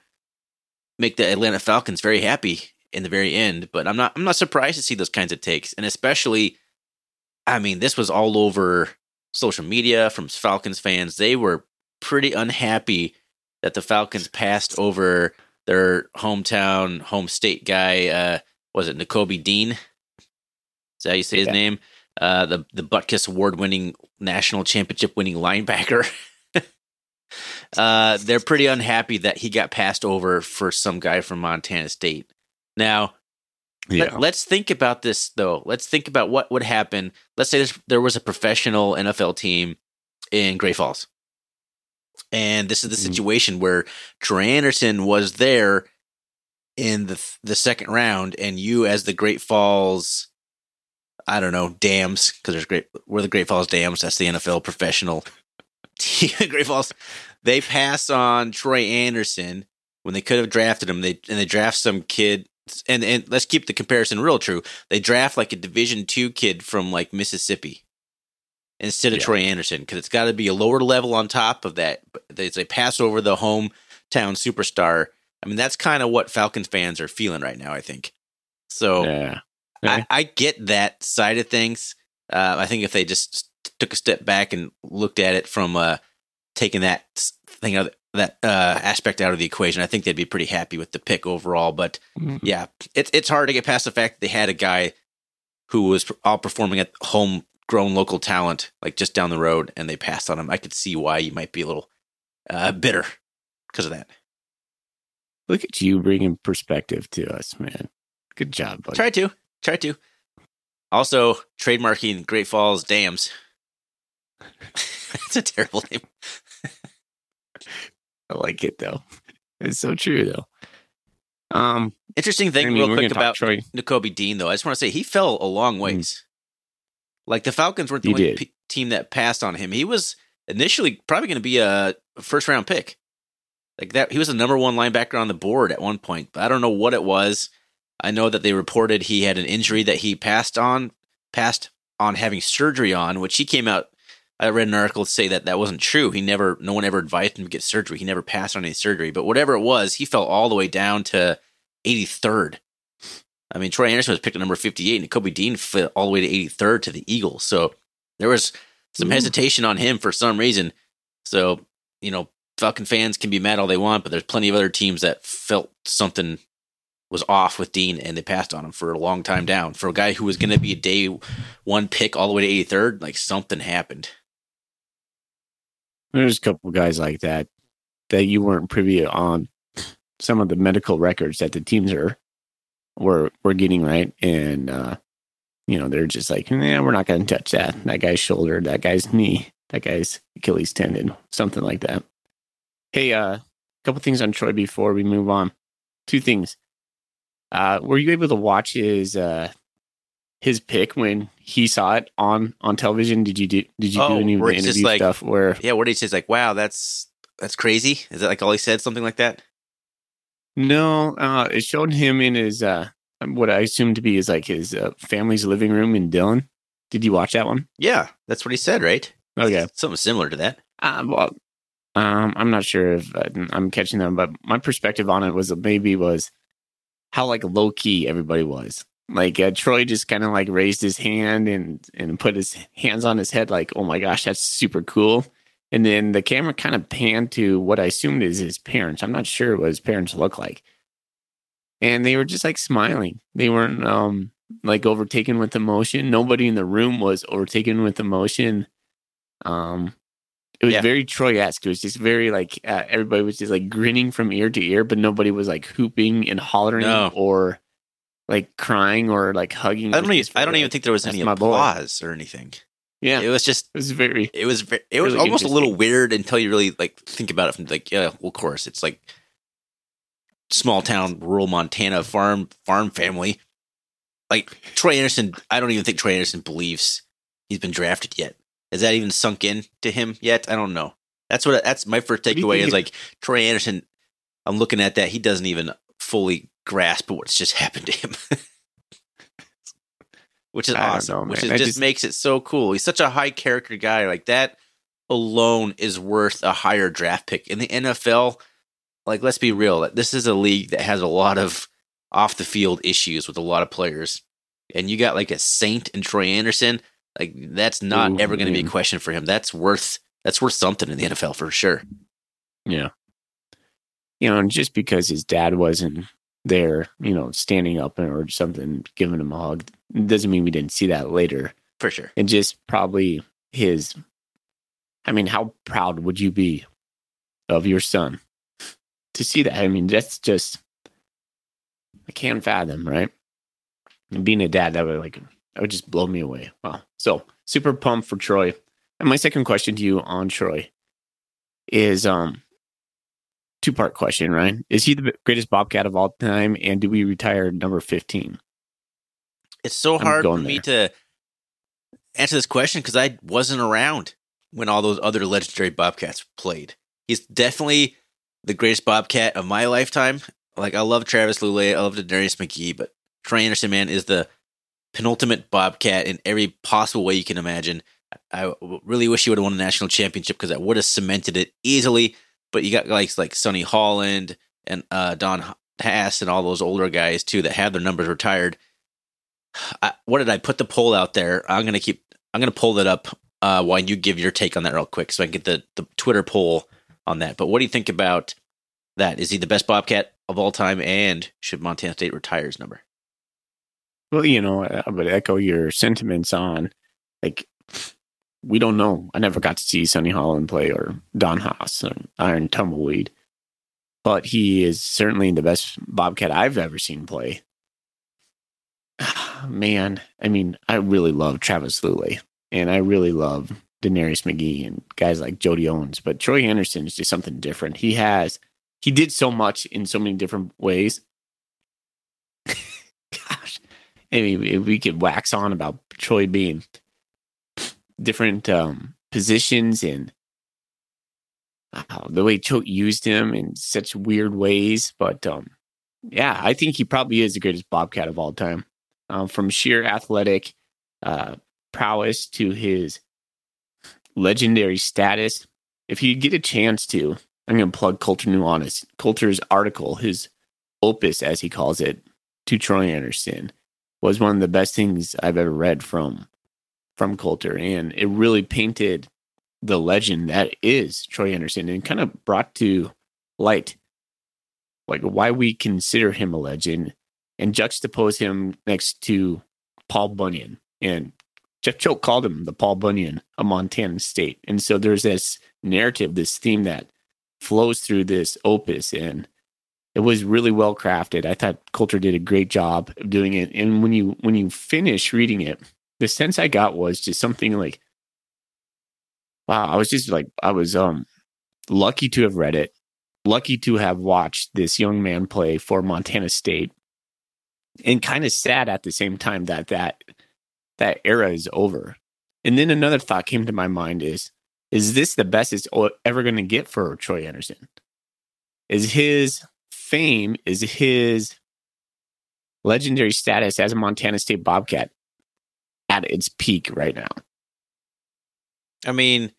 [0.97, 2.61] make the Atlanta Falcons very happy
[2.93, 3.69] in the very end.
[3.71, 6.57] But I'm not I'm not surprised to see those kinds of takes, and especially,
[7.45, 8.89] I mean, this was all over
[9.33, 11.17] social media from Falcons fans.
[11.17, 11.65] They were
[12.01, 13.15] pretty unhappy
[13.61, 15.33] that the Falcons passed over
[15.69, 18.07] their hometown home state guy.
[18.07, 18.39] Uh,
[18.73, 19.73] was it Nakobe Dean?
[19.73, 19.77] Is
[21.03, 21.53] that how you say his Yeah.
[21.53, 21.79] name?
[22.19, 26.11] Uh, the the Butkus award winning national championship winning linebacker.
[27.77, 32.33] uh, they're pretty unhappy that he got passed over for some guy from Montana State.
[32.75, 33.13] Now,
[33.89, 35.61] let, us think about this though.
[35.67, 37.11] Let's think about what would happen.
[37.37, 39.77] Let's say there was a professional NFL team
[40.31, 41.05] in Great Falls,
[42.31, 43.11] and this is the Mhm.
[43.11, 43.85] situation where
[44.19, 45.85] Troy Andersen was there
[46.77, 50.27] in the the second round, and you as the Great Falls,
[51.27, 54.01] I don't know, Dams because there's great we're the Great Falls Dams.
[54.01, 55.25] That's the NFL professional
[55.99, 56.31] team.
[56.49, 56.93] Great Falls.
[57.43, 59.65] They pass on Troy Andersen
[60.03, 61.01] when they could have drafted him.
[61.01, 62.47] They and they draft some kid.
[62.87, 64.61] And and let's keep the comparison real true.
[64.89, 67.83] They draft like a Division two kid from like Mississippi
[68.79, 69.25] instead of Yeah.
[69.25, 72.01] Troy Andersen because it's got to be a lower level on top of that.
[72.29, 73.71] They, they pass over the hometown
[74.11, 75.07] superstar.
[75.43, 77.73] I mean, that's kind of what Falcons fans are feeling right now.
[77.73, 78.13] I think.
[78.69, 79.39] So yeah.
[79.83, 81.95] I, I get that side of things.
[82.31, 85.75] Uh, I think if they just took a step back and looked at it from
[85.75, 85.97] uh,
[86.55, 87.05] taking that
[87.47, 88.47] thing out, that uh,
[88.83, 91.71] aspect out of the equation, I think they'd be pretty happy with the pick overall.
[91.71, 92.39] But Mhm.
[92.43, 94.93] yeah, it's it's hard to get past the fact that they had a guy
[95.69, 96.91] who was all performing at
[97.69, 100.49] homegrown local talent, like just down the road, and they passed on him.
[100.49, 101.89] I could see why you might be a little
[102.49, 103.05] uh, bitter
[103.71, 104.09] because of that.
[105.47, 107.89] Look at you bringing perspective to us, man.
[108.35, 108.95] Good job, buddy.
[108.95, 109.31] Try to.
[109.61, 109.95] Try to.
[110.91, 113.31] Also, trademarking Great Falls Dams.
[114.41, 116.01] It's a terrible name.
[118.29, 119.01] I like it though.
[119.59, 120.45] It's so true though.
[121.51, 123.35] Um, Interesting thing, I mean, real quick about.
[123.35, 124.49] Nakobe Dean, though.
[124.49, 126.25] I just want to say he fell a long ways.
[127.29, 129.71] Like the Falcons weren't the He only p- team that passed on him.
[129.71, 130.15] He was
[130.47, 132.97] initially probably going to be a first round pick.
[133.79, 136.43] Like that, he was the number one linebacker on the board at one point, but
[136.43, 137.49] I don't know what it was.
[138.01, 140.91] I know that they reported he had an injury that he passed on,
[141.31, 141.69] passed
[141.99, 143.89] on having surgery on, which he came out.
[144.39, 146.11] I read an article to say that that wasn't true.
[146.11, 147.99] He never, no one ever advised him to get surgery.
[147.99, 150.67] He never passed on any surgery, but whatever it was, he fell all the way
[150.67, 151.37] down to
[151.85, 152.57] 83rd.
[153.51, 155.57] I mean, Troy Andersen was picked at number 58, and Kobe Dean
[155.95, 157.43] all the way to 83rd to the Eagles.
[157.43, 157.73] So
[158.19, 158.53] there was
[158.93, 159.11] some Ooh.
[159.11, 160.71] hesitation on him for some reason.
[161.25, 161.61] So,
[162.01, 164.69] you know, Falcon fans can be mad all they want, but there's plenty of other
[164.69, 166.37] teams that felt something
[167.09, 169.73] was off with Dean, and they passed on him for a long time down.
[169.73, 171.07] For a guy who was going to be a day
[171.63, 174.09] one pick all the way to eighty third, like something happened.
[176.13, 177.47] There's a couple guys like that
[178.09, 179.47] that you weren't privy on
[180.19, 182.17] some of the medical records that the teams are
[182.99, 184.95] were were getting right, and uh,
[185.67, 187.75] you know they're just like, yeah, we're not going to touch that.
[187.85, 192.03] That guy's shoulder, that guy's knee, that guy's Achilles tendon, something like that.
[192.91, 193.43] Hey, uh, a
[193.85, 195.51] couple things on Troy before we move on.
[196.07, 196.57] Two things.
[197.51, 199.51] Uh, were you able to watch his uh,
[200.41, 203.23] his pick when he saw it on on television?
[203.23, 205.57] Did you do Did you Oh, do any of where the interview like- stuff where
[205.61, 206.15] Yeah, what did he say?
[206.15, 207.07] Like, wow, that's
[207.39, 208.01] that's crazy.
[208.11, 208.81] Is that like all he said?
[208.81, 209.41] Something like that?
[210.55, 212.89] No, uh, it showed him in his uh,
[213.25, 216.49] what I assume to be his like his uh, family's living room in Dillon.
[216.91, 217.67] Did you watch that one?
[217.77, 219.11] Yeah, that's what he said, right?
[219.37, 219.67] Okay.
[219.73, 220.59] Something similar to that.
[220.81, 221.35] Uh, well,
[221.95, 225.55] um, I'm not sure if uh, I'm catching them, but my perspective on it was
[225.55, 226.31] maybe was
[227.11, 228.85] how like low key everybody was.
[229.07, 233.05] Like uh, Troy just kind of like raised his hand and and put his hands
[233.05, 235.25] on his head, like, "Oh my gosh, that's super cool."
[235.71, 239.03] And then the camera kind of panned to what I assumed is his parents.
[239.03, 240.63] I'm not sure what his parents look like,
[241.81, 243.19] and they were just like smiling.
[243.35, 244.31] They weren't um
[244.63, 246.09] like overtaken with emotion.
[246.09, 248.65] Nobody in the room was overtaken with emotion.
[249.45, 249.93] Um,
[250.59, 250.81] it was Yeah.
[250.81, 251.63] very Troy-esque.
[251.65, 254.83] It was just very like uh, everybody was just like grinning from ear to ear,
[254.83, 257.11] but nobody was like hooping and hollering No.
[257.13, 257.59] or
[258.27, 259.93] like crying or like hugging.
[259.93, 260.31] I don't even.
[260.35, 261.49] I don't even think there was that's any my boy.
[261.49, 262.53] applause or anything.
[263.01, 263.69] Yeah, It was just.
[263.73, 264.29] it was very.
[264.33, 264.61] It was.
[264.61, 267.55] very, It was Really almost a little weird until you really like think about it.
[267.55, 268.99] From like, yeah, well, of course, it's like
[270.51, 273.39] small town, rural Montana farm farm family.
[274.29, 277.01] Like Troy Andersen, I don't even think Troy Andersen believes
[277.47, 278.35] he's been drafted yet.
[278.71, 280.49] Has that even sunk in to him yet?
[280.49, 280.93] I don't know.
[281.29, 281.63] That's what.
[281.63, 282.91] That's my first takeaway is like
[283.21, 283.83] Troy Andersen.
[284.45, 285.09] I'm looking at that.
[285.09, 288.11] He doesn't even fully grasp what's just happened to him.
[290.51, 291.27] Which is I awesome.
[291.27, 292.71] know, which is, just, just- makes it so cool.
[292.71, 294.07] He's such a high character guy.
[294.07, 294.57] Like that
[295.09, 297.47] alone is worth a higher draft pick.
[297.47, 298.39] In the NFL,
[299.05, 301.67] like let's be real, this is a league that has a lot of
[302.11, 304.23] off the field issues with a lot of players.
[304.73, 306.81] And you got like a Saint and Troy Andersen,
[307.19, 309.25] like that's not Ooh, ever going to be a question for him.
[309.25, 311.81] That's worth that's worth something in the NFL for sure.
[312.65, 312.89] Yeah.
[314.19, 316.05] You know, just because his dad wasn't
[316.45, 319.63] there, you know, standing up or something, giving him a hug,
[320.05, 321.53] doesn't mean we didn't see that later.
[321.79, 322.11] For sure.
[322.17, 323.21] And just probably
[323.51, 323.93] his,
[325.05, 326.65] I mean, how proud would you be
[327.47, 328.19] of your son
[329.13, 329.57] to see that?
[329.57, 330.59] I mean, that's just,
[332.07, 333.09] I can't fathom, right?
[334.11, 335.21] And being a dad, that would like,
[335.55, 336.51] that would just blow me away.
[336.63, 336.81] Wow.
[336.97, 338.53] So super pumped for Troy.
[338.99, 340.69] And my second question to you on Troy
[341.71, 342.41] is, um,
[343.61, 344.65] two part question, Ryan.
[344.69, 346.55] Is he the greatest Bobcat of all time?
[346.61, 348.39] And do we retire number 15?
[349.63, 350.91] It's so I'm hard for going me to
[352.15, 354.15] answer this question because I wasn't around
[354.51, 356.75] when all those other legendary Bobcats played.
[357.07, 357.95] He's definitely
[358.43, 360.21] the greatest Bobcat of my lifetime.
[360.55, 362.93] Like I love Travis Lulay, I love Darius McGee, but
[363.23, 364.27] Troy Andersen, man, is the
[364.93, 367.83] penultimate Bobcat in every possible way you can imagine.
[368.31, 371.37] I really wish he would have won a national championship because that would have cemented
[371.37, 372.15] it easily.
[372.51, 375.43] But you got guys like Sonny Holland and uh, Don
[375.79, 378.57] Hass and all those older guys too that have their numbers retired.
[379.81, 381.43] I, what did I put the poll out there?
[381.49, 382.03] I'm gonna keep.
[382.33, 383.07] I'm gonna pull that up
[383.41, 385.63] uh, while you give your take on that real quick, so I can get the
[385.75, 386.69] the Twitter poll
[387.07, 387.37] on that.
[387.37, 388.35] But what do you think about
[388.97, 389.19] that?
[389.19, 392.81] Is he the best Bobcat of all time, and should Montana State retire his number?
[394.11, 396.71] Well, you know, I would echo your sentiments on
[397.21, 397.47] like
[398.43, 399.09] we don't know.
[399.13, 403.11] I never got to see Sonny Holland play or Don Hass or Iron Tumbleweed,
[404.03, 407.41] but he is certainly the best Bobcat I've ever seen play.
[409.47, 412.21] Man, I mean, I really love Travis Lulay
[412.51, 416.95] and I really love Denarius McGee and guys like Jody Owens, but Troy Andersen is
[416.95, 417.77] just something different.
[417.77, 418.39] He has,
[418.81, 421.01] he did so much in so many different ways.
[422.47, 423.59] Gosh,
[424.11, 426.63] I mean, we could wax on about Troy being
[428.01, 430.13] different um, positions and
[431.73, 434.93] uh, the way Choate used him in such weird ways.
[434.97, 435.51] But um,
[436.03, 438.65] yeah, I think he probably is the greatest Bobcat of all time.
[439.11, 440.53] Um, from sheer athletic
[441.01, 441.35] uh,
[441.71, 442.99] prowess to his
[444.15, 445.47] legendary status.
[445.87, 448.85] If you get a chance to, I'm going to plug Colter Nuanez.
[448.97, 450.29] Colter's article, his
[450.83, 452.03] opus, as he calls it,
[452.45, 453.51] to Troy Andersen,
[454.01, 456.27] was one of the best things I've ever read from
[456.99, 459.07] from Colter, and it really painted
[459.61, 462.91] the legend that is Troy Andersen, and kind of brought to
[463.39, 463.77] light
[464.89, 466.93] like why we consider him a legend
[467.37, 469.41] and juxtapose him next to
[469.87, 470.59] Paul Bunyan.
[470.81, 471.13] And
[471.61, 474.39] Jeff Choate called him the Paul Bunyan of Montana State.
[474.45, 476.89] And so there's this narrative, this theme that
[477.39, 478.93] flows through this opus.
[478.93, 479.27] And
[479.95, 481.25] it was really well crafted.
[481.25, 483.51] I thought Colter did a great job of doing it.
[483.53, 485.59] And when you when you finish reading it,
[485.99, 487.79] the sense I got was just something like,
[489.47, 491.05] wow, I was just like I was um
[491.69, 492.73] lucky to have read it,
[493.25, 496.71] lucky to have watched this young man play for Montana State,
[497.83, 500.01] and kind of sad at the same time that that
[500.77, 501.95] that era is over.
[502.43, 504.31] And then another thought came to my mind is
[504.71, 505.67] is this the best it's
[506.05, 507.67] ever going to get for Troy Andersen?
[508.69, 511.35] Is his fame, is his
[512.63, 514.91] legendary status as a Montana State Bobcat
[515.89, 517.07] at its peak right now?
[518.85, 519.31] I mean,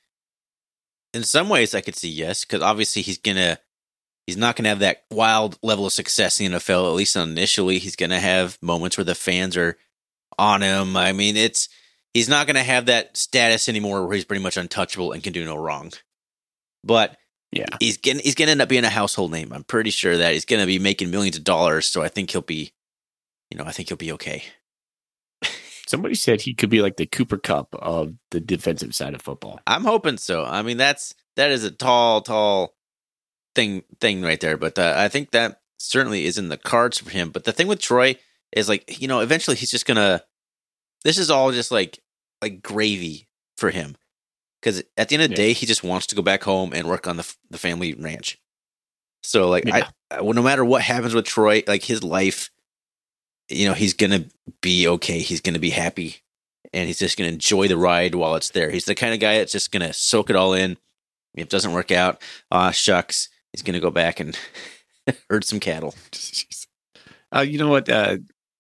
[1.14, 3.58] in some ways, I could see yes, because obviously he's gonna
[4.26, 6.88] he's not gonna have that wild level of success in the NFL.
[6.88, 9.76] At least initially, he's gonna have moments where the fans are
[10.38, 10.96] on him.
[10.96, 11.68] I mean, it's
[12.14, 15.44] he's not gonna have that status anymore where he's pretty much untouchable and can do
[15.44, 15.92] no wrong.
[16.84, 17.16] But
[17.52, 19.52] yeah, he's gonna he's gonna end up being a household name.
[19.52, 21.86] I'm pretty sure that he's gonna be making millions of dollars.
[21.86, 22.72] So I think he'll be,
[23.50, 24.44] you know, I think he'll be okay.
[25.90, 29.58] Somebody said he could be like the Cooper Kupp of the defensive side of football.
[29.66, 30.44] I'm hoping so.
[30.44, 32.76] I mean, that's that is a tall, tall
[33.56, 34.56] thing thing right there.
[34.56, 37.30] But uh, I think that certainly is in the cards for him.
[37.30, 38.14] But the thing with Troy
[38.52, 40.22] is like, you know, eventually he's just gonna.
[41.02, 41.98] This is all just like
[42.40, 43.26] like gravy
[43.56, 43.96] for him
[44.62, 45.48] because at the end of the yeah.
[45.48, 48.38] day, he just wants to go back home and work on the the family ranch.
[49.24, 49.88] So like, yeah.
[50.12, 52.48] I well, no matter what happens with Troy, like his life,
[53.50, 54.24] you know, he's gonna
[54.60, 55.20] be okay.
[55.20, 56.16] He's gonna be happy,
[56.72, 58.70] and he's just gonna enjoy the ride while it's there.
[58.70, 60.72] He's the kind of guy that's just gonna soak it all in.
[61.34, 64.38] If it doesn't work out, ah, uh, shucks, he's gonna go back and
[65.30, 65.94] herd some cattle.
[67.32, 67.88] Uh, you know what?
[67.88, 68.18] Uh,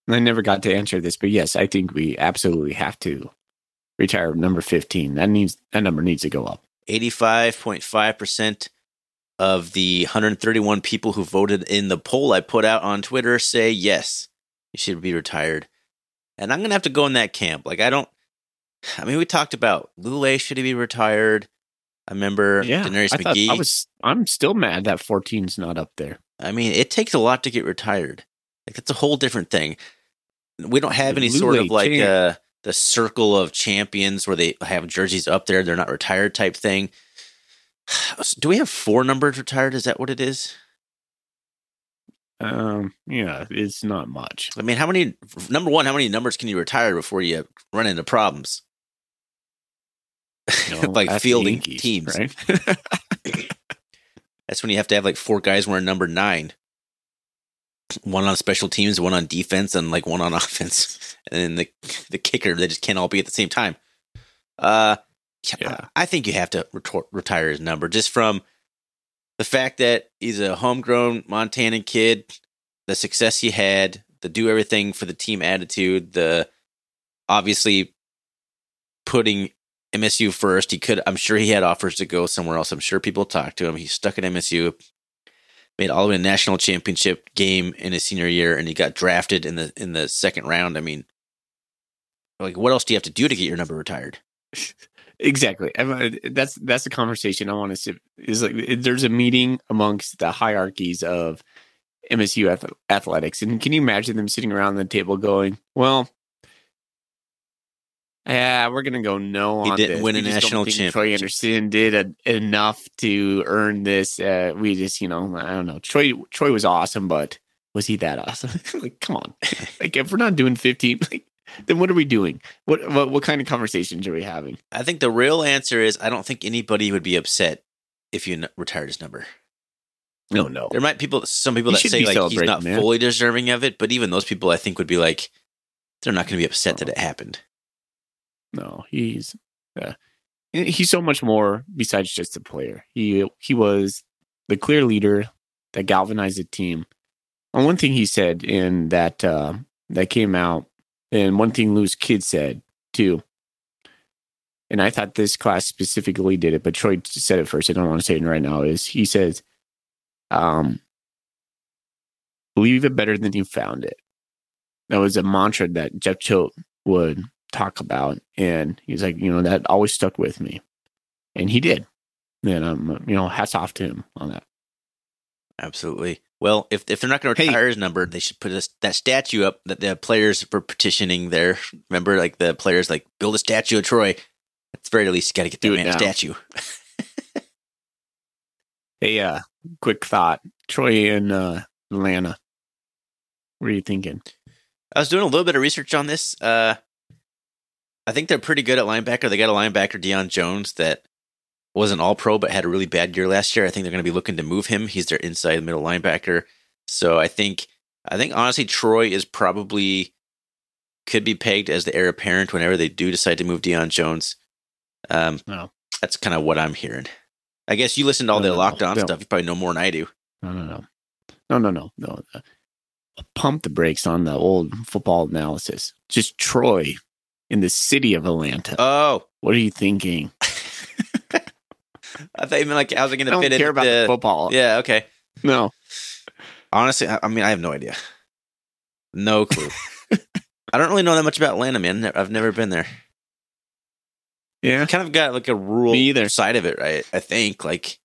[0.08, 3.30] I never got to answer this, but yes, I think we absolutely have to
[3.98, 5.14] retire number 15.
[5.14, 6.64] That needs that number needs to go up.
[6.88, 8.68] 85.5%
[9.38, 13.70] of the 131 people who voted in the poll I put out on Twitter say
[13.70, 14.28] yes,
[14.72, 15.68] you should be retired.
[16.38, 17.66] And I'm going to have to go in that camp.
[17.66, 18.08] Like I don't
[18.98, 21.48] I mean we talked about Lulay should he be retired?
[22.08, 23.48] I remember yeah, Denarius I McGee.
[23.48, 26.18] I was I'm still mad that 14's not up there.
[26.40, 28.24] I mean, it takes a lot to get retired.
[28.66, 29.76] Like that's a whole different thing.
[30.58, 34.54] We don't have any Lule sort of like uh the circle of champions where they
[34.60, 36.90] have jerseys up there, they're not retired type thing.
[38.38, 39.74] Do we have four numbers retired?
[39.74, 40.54] Is that what it is?
[42.40, 44.50] Um, yeah, it's not much.
[44.56, 45.14] I mean, how many
[45.50, 48.62] number one, how many numbers can you retire before you run into problems?
[50.70, 52.34] Know, like fielding Yankees, teams, right?
[54.48, 56.52] that's when you have to have like four guys wearing number nine
[58.02, 61.70] one on special teams, one on defense, and like one on offense, and then the
[62.10, 62.54] the kicker.
[62.54, 63.76] They just can't all be at the same time.
[64.58, 64.96] Uh,
[65.58, 68.42] yeah, I think you have to retor- retire his number just from
[69.40, 72.30] the fact that he's a homegrown Montana kid,
[72.86, 76.46] the success he had, the do everything for the team attitude, the
[77.26, 77.94] obviously
[79.06, 79.48] putting
[79.94, 80.70] MSU first.
[80.70, 82.70] He could, I'm sure he had offers to go somewhere else.
[82.70, 83.76] I'm sure people talked to him.
[83.76, 84.74] He's stuck at MSU
[85.78, 88.94] made all the way to national championship game in his senior year, and he got
[88.94, 90.76] drafted in the in the second round.
[90.76, 91.06] I mean,
[92.38, 94.18] like, what else do you have to do to get your number retired?
[95.20, 95.70] exactly.
[96.24, 97.94] That's that's the conversation I want to see.
[98.18, 101.42] Is like there's a meeting amongst the hierarchies of
[102.10, 106.08] MSU athletics, and can you imagine them sitting around the table going, "Well,
[108.26, 110.02] yeah, we're gonna go no he didn't this.
[110.02, 110.92] win we a national championship.
[110.92, 114.20] Troy Andersen did a, enough to earn this.
[114.20, 115.78] Uh, we just, you know, I don't know.
[115.78, 117.38] Troy Troy was awesome, but
[117.74, 118.60] was he that awesome?
[118.80, 119.34] like, come on.
[119.80, 121.24] like, if we're not doing fifteen, like,
[121.66, 122.40] then what are we doing?
[122.64, 124.58] What, what what kind of conversations are we having?
[124.72, 127.64] I think the real answer is I don't think anybody would be upset
[128.12, 129.26] if you retired his number.
[130.30, 130.68] No, no.
[130.70, 132.78] There might people, some people that say like he's not man.
[132.78, 135.28] fully deserving of it, but even those people, I think, would be like,
[136.02, 137.40] they're not going to be upset that it happened.
[138.52, 139.36] No, he's
[139.80, 139.94] uh,
[140.52, 142.84] he's so much more besides just a player.
[142.94, 144.04] He he was
[144.48, 145.30] the clear leader
[145.72, 146.86] that galvanized the team.
[147.52, 149.54] And one thing he said in that uh,
[149.90, 150.66] that came out,
[151.12, 153.22] and one thing Lou's kid said too,
[154.68, 157.70] and I thought this class specifically did it, but Troy said it first.
[157.70, 158.62] I don't want to say it right now.
[158.62, 159.42] Is he says,
[160.30, 160.80] um,
[162.56, 164.00] "Leave it better than you found it."
[164.88, 166.52] That was a mantra that Jeff Choate
[166.84, 168.18] would talk about.
[168.36, 170.60] And he's like, you know, that always stuck with me.
[171.34, 171.86] And he did.
[172.44, 174.44] And I'm, you know, hats off to him on that.
[175.60, 176.20] Absolutely.
[176.40, 177.48] Well, if if they're not going to Hey.
[177.48, 181.30] retire his number, they should put this, that statue up that the players were petitioning
[181.30, 181.58] there.
[181.90, 184.16] Remember, like the players like build a statue of Troy.
[184.72, 186.34] At the very least, you got to get that man a statue.
[189.00, 189.40] Hey, uh,
[189.80, 190.40] quick thought.
[190.68, 192.36] Troy and uh, Atlanta.
[193.58, 194.20] What are you thinking?
[194.94, 196.38] I was doing a little bit of research on this.
[196.40, 196.74] Uh,
[198.06, 199.30] I think they're pretty good at linebacker.
[199.30, 201.04] They got a linebacker, Deion Jones, that
[201.74, 203.64] wasn't all pro, but had a really bad year last year.
[203.66, 204.86] I think they're going to be looking to move him.
[204.88, 206.42] He's their inside middle linebacker.
[206.88, 207.66] So I think,
[208.08, 210.12] I think honestly, Troy is probably
[211.06, 214.36] could be pegged as the heir apparent whenever they do decide to move Deion Jones.
[215.08, 215.70] Um, No.
[216.00, 217.06] that's kind of what I'm hearing.
[217.68, 219.02] I guess you listen to all No, the no, locked on no.
[219.04, 219.20] stuff.
[219.20, 220.08] You probably know more than I do.
[220.42, 220.84] No, no, no.
[221.48, 222.22] No, no, no, no.
[223.34, 225.92] Pump the brakes on the old football analysis.
[226.08, 226.94] Just Troy
[227.48, 228.76] in the city of Atlanta.
[228.78, 230.30] Oh, what are you thinking?
[232.34, 234.04] I thought you meant like how's it going I to fit in care about the
[234.06, 234.50] football.
[234.52, 235.06] Yeah, okay.
[235.42, 235.70] No.
[236.72, 237.96] Honestly, I, I mean, I have no idea.
[239.12, 239.68] No clue.
[240.72, 242.04] I don't really know that much about Atlanta, man.
[242.14, 242.86] I've never been there.
[244.62, 244.86] Yeah.
[244.86, 246.28] Kind of got like a rural Me either.
[246.28, 247.04] side of it, right?
[247.12, 247.98] I think like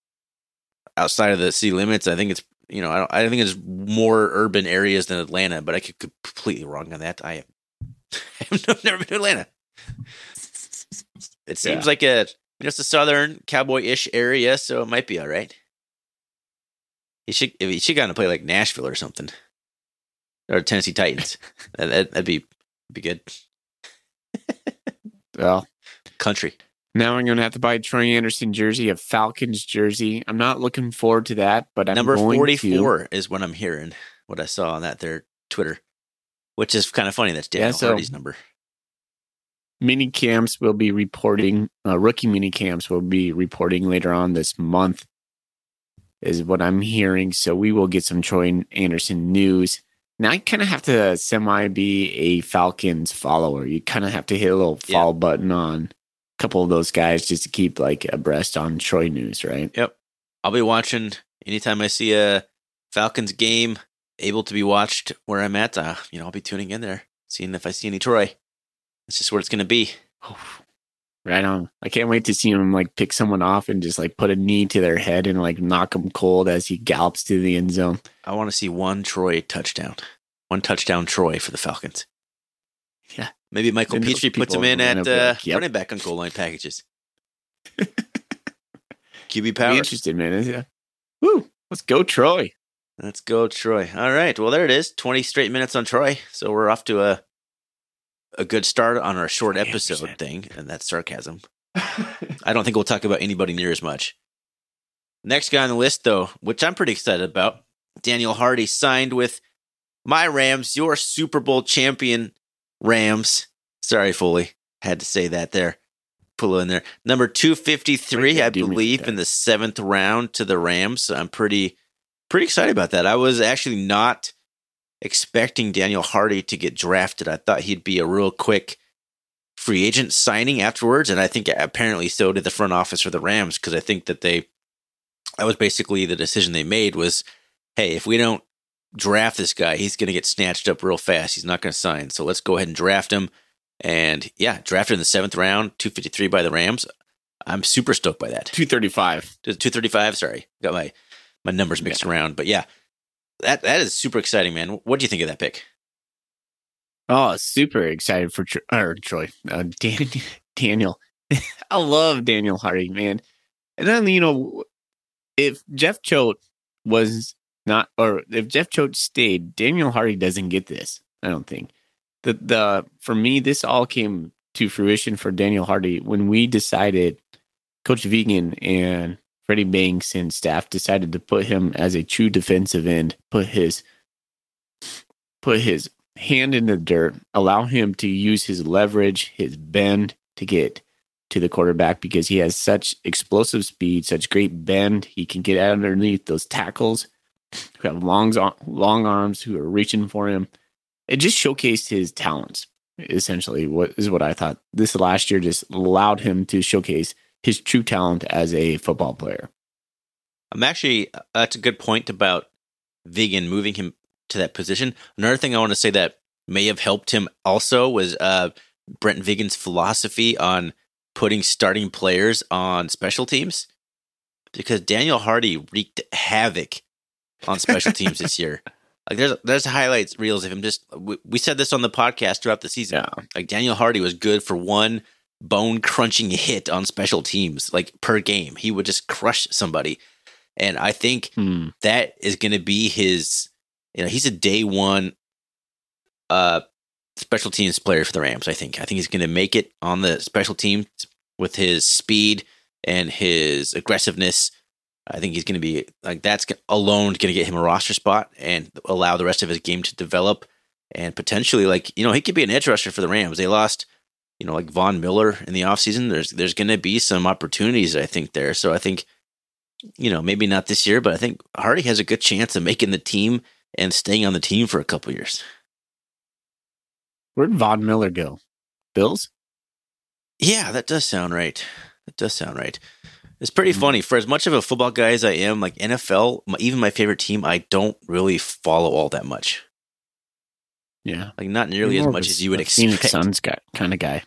[0.97, 2.07] outside of the city limits.
[2.07, 5.61] I think it's you know I don't I think it's more urban areas than Atlanta,
[5.61, 7.21] but I could be completely wrong on that.
[7.23, 7.43] I
[8.49, 9.47] have never been to Atlanta.
[11.47, 11.87] It seems Yeah.
[11.89, 12.25] like a
[12.61, 15.55] just a southern cowboy-ish area, so it might be all right.
[17.27, 19.29] He should if he should go to play like Nashville or something,
[20.49, 21.37] or Tennessee Titans.
[21.77, 22.45] that, that, that'd be
[22.91, 23.21] be good.
[25.37, 25.67] Well,
[26.17, 26.53] Country.
[26.93, 30.23] now I'm going to have to buy a Troy Andersen jersey, a Falcons jersey.
[30.27, 33.07] I'm not looking forward to that, but I'm Number going forty to.
[33.11, 33.91] is what I'm hearing.
[34.27, 35.79] What I saw on that their Twitter,
[36.55, 37.33] which is kind of funny.
[37.33, 38.37] That's Daniel Yeah, so- Hardy's number.
[39.85, 44.57] Mini camps will be reporting uh, rookie mini camps will be reporting later on this
[44.57, 45.05] month
[46.21, 49.81] is what i'm hearing so we will get some troy andersen news
[50.17, 54.25] now i kind of have to semi be a falcons follower you kind of have
[54.25, 54.93] to hit a little Yeah.
[54.99, 59.07] follow button on a couple of those guys just to keep like abreast on troy
[59.09, 59.95] news right Yep.
[60.43, 61.11] I'll be watching
[61.45, 62.43] anytime I see a
[62.91, 63.77] Falcons game
[64.19, 65.75] able to be watched where I'm at.
[65.77, 68.35] Uh, you know, I'll be tuning in there, seeing if I see any Troy.
[69.07, 69.91] That's just what it's going to be.
[71.25, 74.15] right on i can't wait to see him like pick someone off and just like
[74.15, 77.41] put a knee to their head and like knock them cold as he gallops to
[77.41, 79.95] the end zone I want to see one Troy touchdown,
[80.47, 82.07] one touchdown Troy for the Falcons.
[83.15, 83.29] Yeah.
[83.51, 85.55] Maybe Michael And Pitre puts him in at up, uh, yep.
[85.55, 86.83] running back on goal line packages.
[87.77, 89.75] QB Be power.
[89.75, 90.43] interested, man.
[90.43, 90.63] Yeah.
[91.21, 91.49] Woo!
[91.69, 92.51] Let's go, Troy.
[92.97, 93.89] Let's go, Troy.
[93.95, 94.37] All right.
[94.39, 94.91] Well, there it is.
[94.93, 96.19] 20 straight minutes on Troy.
[96.31, 97.21] So we're off to a
[98.37, 100.17] a good start on our short episode 100%.
[100.17, 101.41] thing, and that's sarcasm.
[101.75, 104.17] I don't think we'll talk about anybody near as much.
[105.23, 107.63] Next guy on the list, though, which I'm pretty excited about,
[108.01, 109.41] Daniel Hardy signed with
[110.05, 112.31] my Rams, your Super Bowl champion
[112.81, 113.47] Rams.
[113.81, 114.51] Sorry, Foley.
[114.81, 115.77] Had to say that there.
[116.37, 116.83] Pull in there.
[117.03, 121.03] Number 253, Wait, I believe, in the seventh round to the Rams.
[121.03, 121.77] So I'm pretty
[122.29, 123.05] pretty excited about that.
[123.05, 124.33] I was actually not
[125.01, 127.27] expecting Daniel Hardy to get drafted.
[127.27, 128.77] I thought he'd be a real quick
[129.57, 133.19] free agent signing afterwards, and I think apparently so did the front office for the
[133.19, 134.47] Rams because I think that they
[135.37, 137.23] that was basically the decision they made was,
[137.75, 138.43] hey, if we don't
[138.95, 141.35] draft this guy, he's going to get snatched up real fast.
[141.35, 143.29] He's not going to sign, so let's go ahead and draft him.
[143.81, 146.85] And yeah, drafted in the seventh round, two fifty three by the Rams.
[147.45, 148.45] I'm super stoked by that.
[148.45, 149.37] 235.
[149.43, 150.17] Two thirty five.
[150.17, 150.91] Sorry, got my
[151.43, 152.65] my numbers mixed around, but yeah,
[153.39, 154.79] that that is super exciting, man.
[154.83, 155.63] What do you think of that pick?
[157.07, 159.29] Oh, super excited for Tro- or Troy.
[159.49, 160.09] Uh, Dan-
[160.55, 160.99] Daniel.
[161.71, 163.21] I love Daniel Hardy, man.
[163.77, 164.63] And then, you know,
[165.37, 166.37] if Jeff Choate
[166.85, 171.01] was not, or if Jeff Choate stayed, Daniel Hardy doesn't get this.
[171.21, 171.71] I don't think.
[172.23, 177.19] The, the, for me, this all came to fruition for Daniel Hardy when we decided,
[177.83, 182.87] Coach Vigen and Freddie Banks and staff decided to put him as a true defensive
[182.87, 183.83] end, put his,
[185.41, 190.45] put his hand in the dirt, allow him to use his leverage, his bend to
[190.45, 190.81] get
[191.29, 195.05] to the quarterback because he has such explosive speed, such great bend.
[195.05, 197.07] He can get underneath those tackles
[197.79, 198.33] who have long,
[198.65, 200.47] long arms who are reaching for him.
[201.07, 204.59] It just showcased his talents, essentially, what is what I thought.
[204.73, 207.13] This last year just allowed him to showcase
[207.45, 209.51] his true talent as a football player.
[210.51, 212.47] I'm actually that's a good point about
[213.07, 213.93] Vigen moving him
[214.29, 214.95] to that position.
[215.15, 218.49] Another thing I want to say that may have helped him also was uh,
[218.99, 220.73] Brent Vigen's philosophy on
[221.13, 223.67] putting starting players on special teams
[224.51, 226.81] because Daniel Hardy wreaked havoc
[227.47, 228.63] on special teams this year.
[229.07, 230.63] Like there's there's highlights reels of him.
[230.63, 233.03] Just we, we said this on the podcast throughout the season.
[233.03, 233.23] Yeah.
[233.35, 235.03] Like Daniel Hardy was good for one
[235.41, 238.55] bone crunching hit on special teams, like per game.
[238.55, 239.99] He would just crush somebody,
[240.57, 241.69] and I think Hmm.
[241.81, 243.49] that is going to be his.
[243.93, 245.13] You know, he's a day one
[246.29, 246.61] uh
[247.17, 248.47] special teams player for the Rams.
[248.47, 248.79] I think.
[248.79, 250.85] I think he's going to make it on the special team
[251.37, 252.43] with his speed
[252.83, 254.51] and his aggressiveness.
[255.07, 257.93] I think he's going to be like that's alone going to get him a roster
[257.93, 260.45] spot and allow the rest of his game to develop
[260.93, 263.37] and potentially like you know he could be an edge rusher for the Rams.
[263.37, 263.85] They lost
[264.39, 266.09] you know like Von Miller in the offseason.
[266.09, 268.53] There's there's going to be some opportunities I think there.
[268.53, 269.05] So I think
[269.97, 272.63] you know maybe not this year, but I think Hardy has a good chance of
[272.63, 273.41] making the team
[273.77, 275.43] and staying on the team for a couple years.
[277.35, 278.39] Where'd Von Miller go?
[278.93, 279.29] Bills?
[280.39, 281.63] Yeah, that does sound right.
[282.05, 282.79] That does sound right.
[283.41, 283.79] It's pretty Mhm.
[283.81, 284.01] funny.
[284.01, 286.89] For as much of a football guy as I am, like NFL, my- even my
[286.89, 289.64] favorite team, I don't really follow all that much.
[291.05, 291.31] Yeah.
[291.37, 292.75] Like not nearly as much a- as you would a expect.
[292.87, 294.23] Phoenix Suns guy, kind of guy.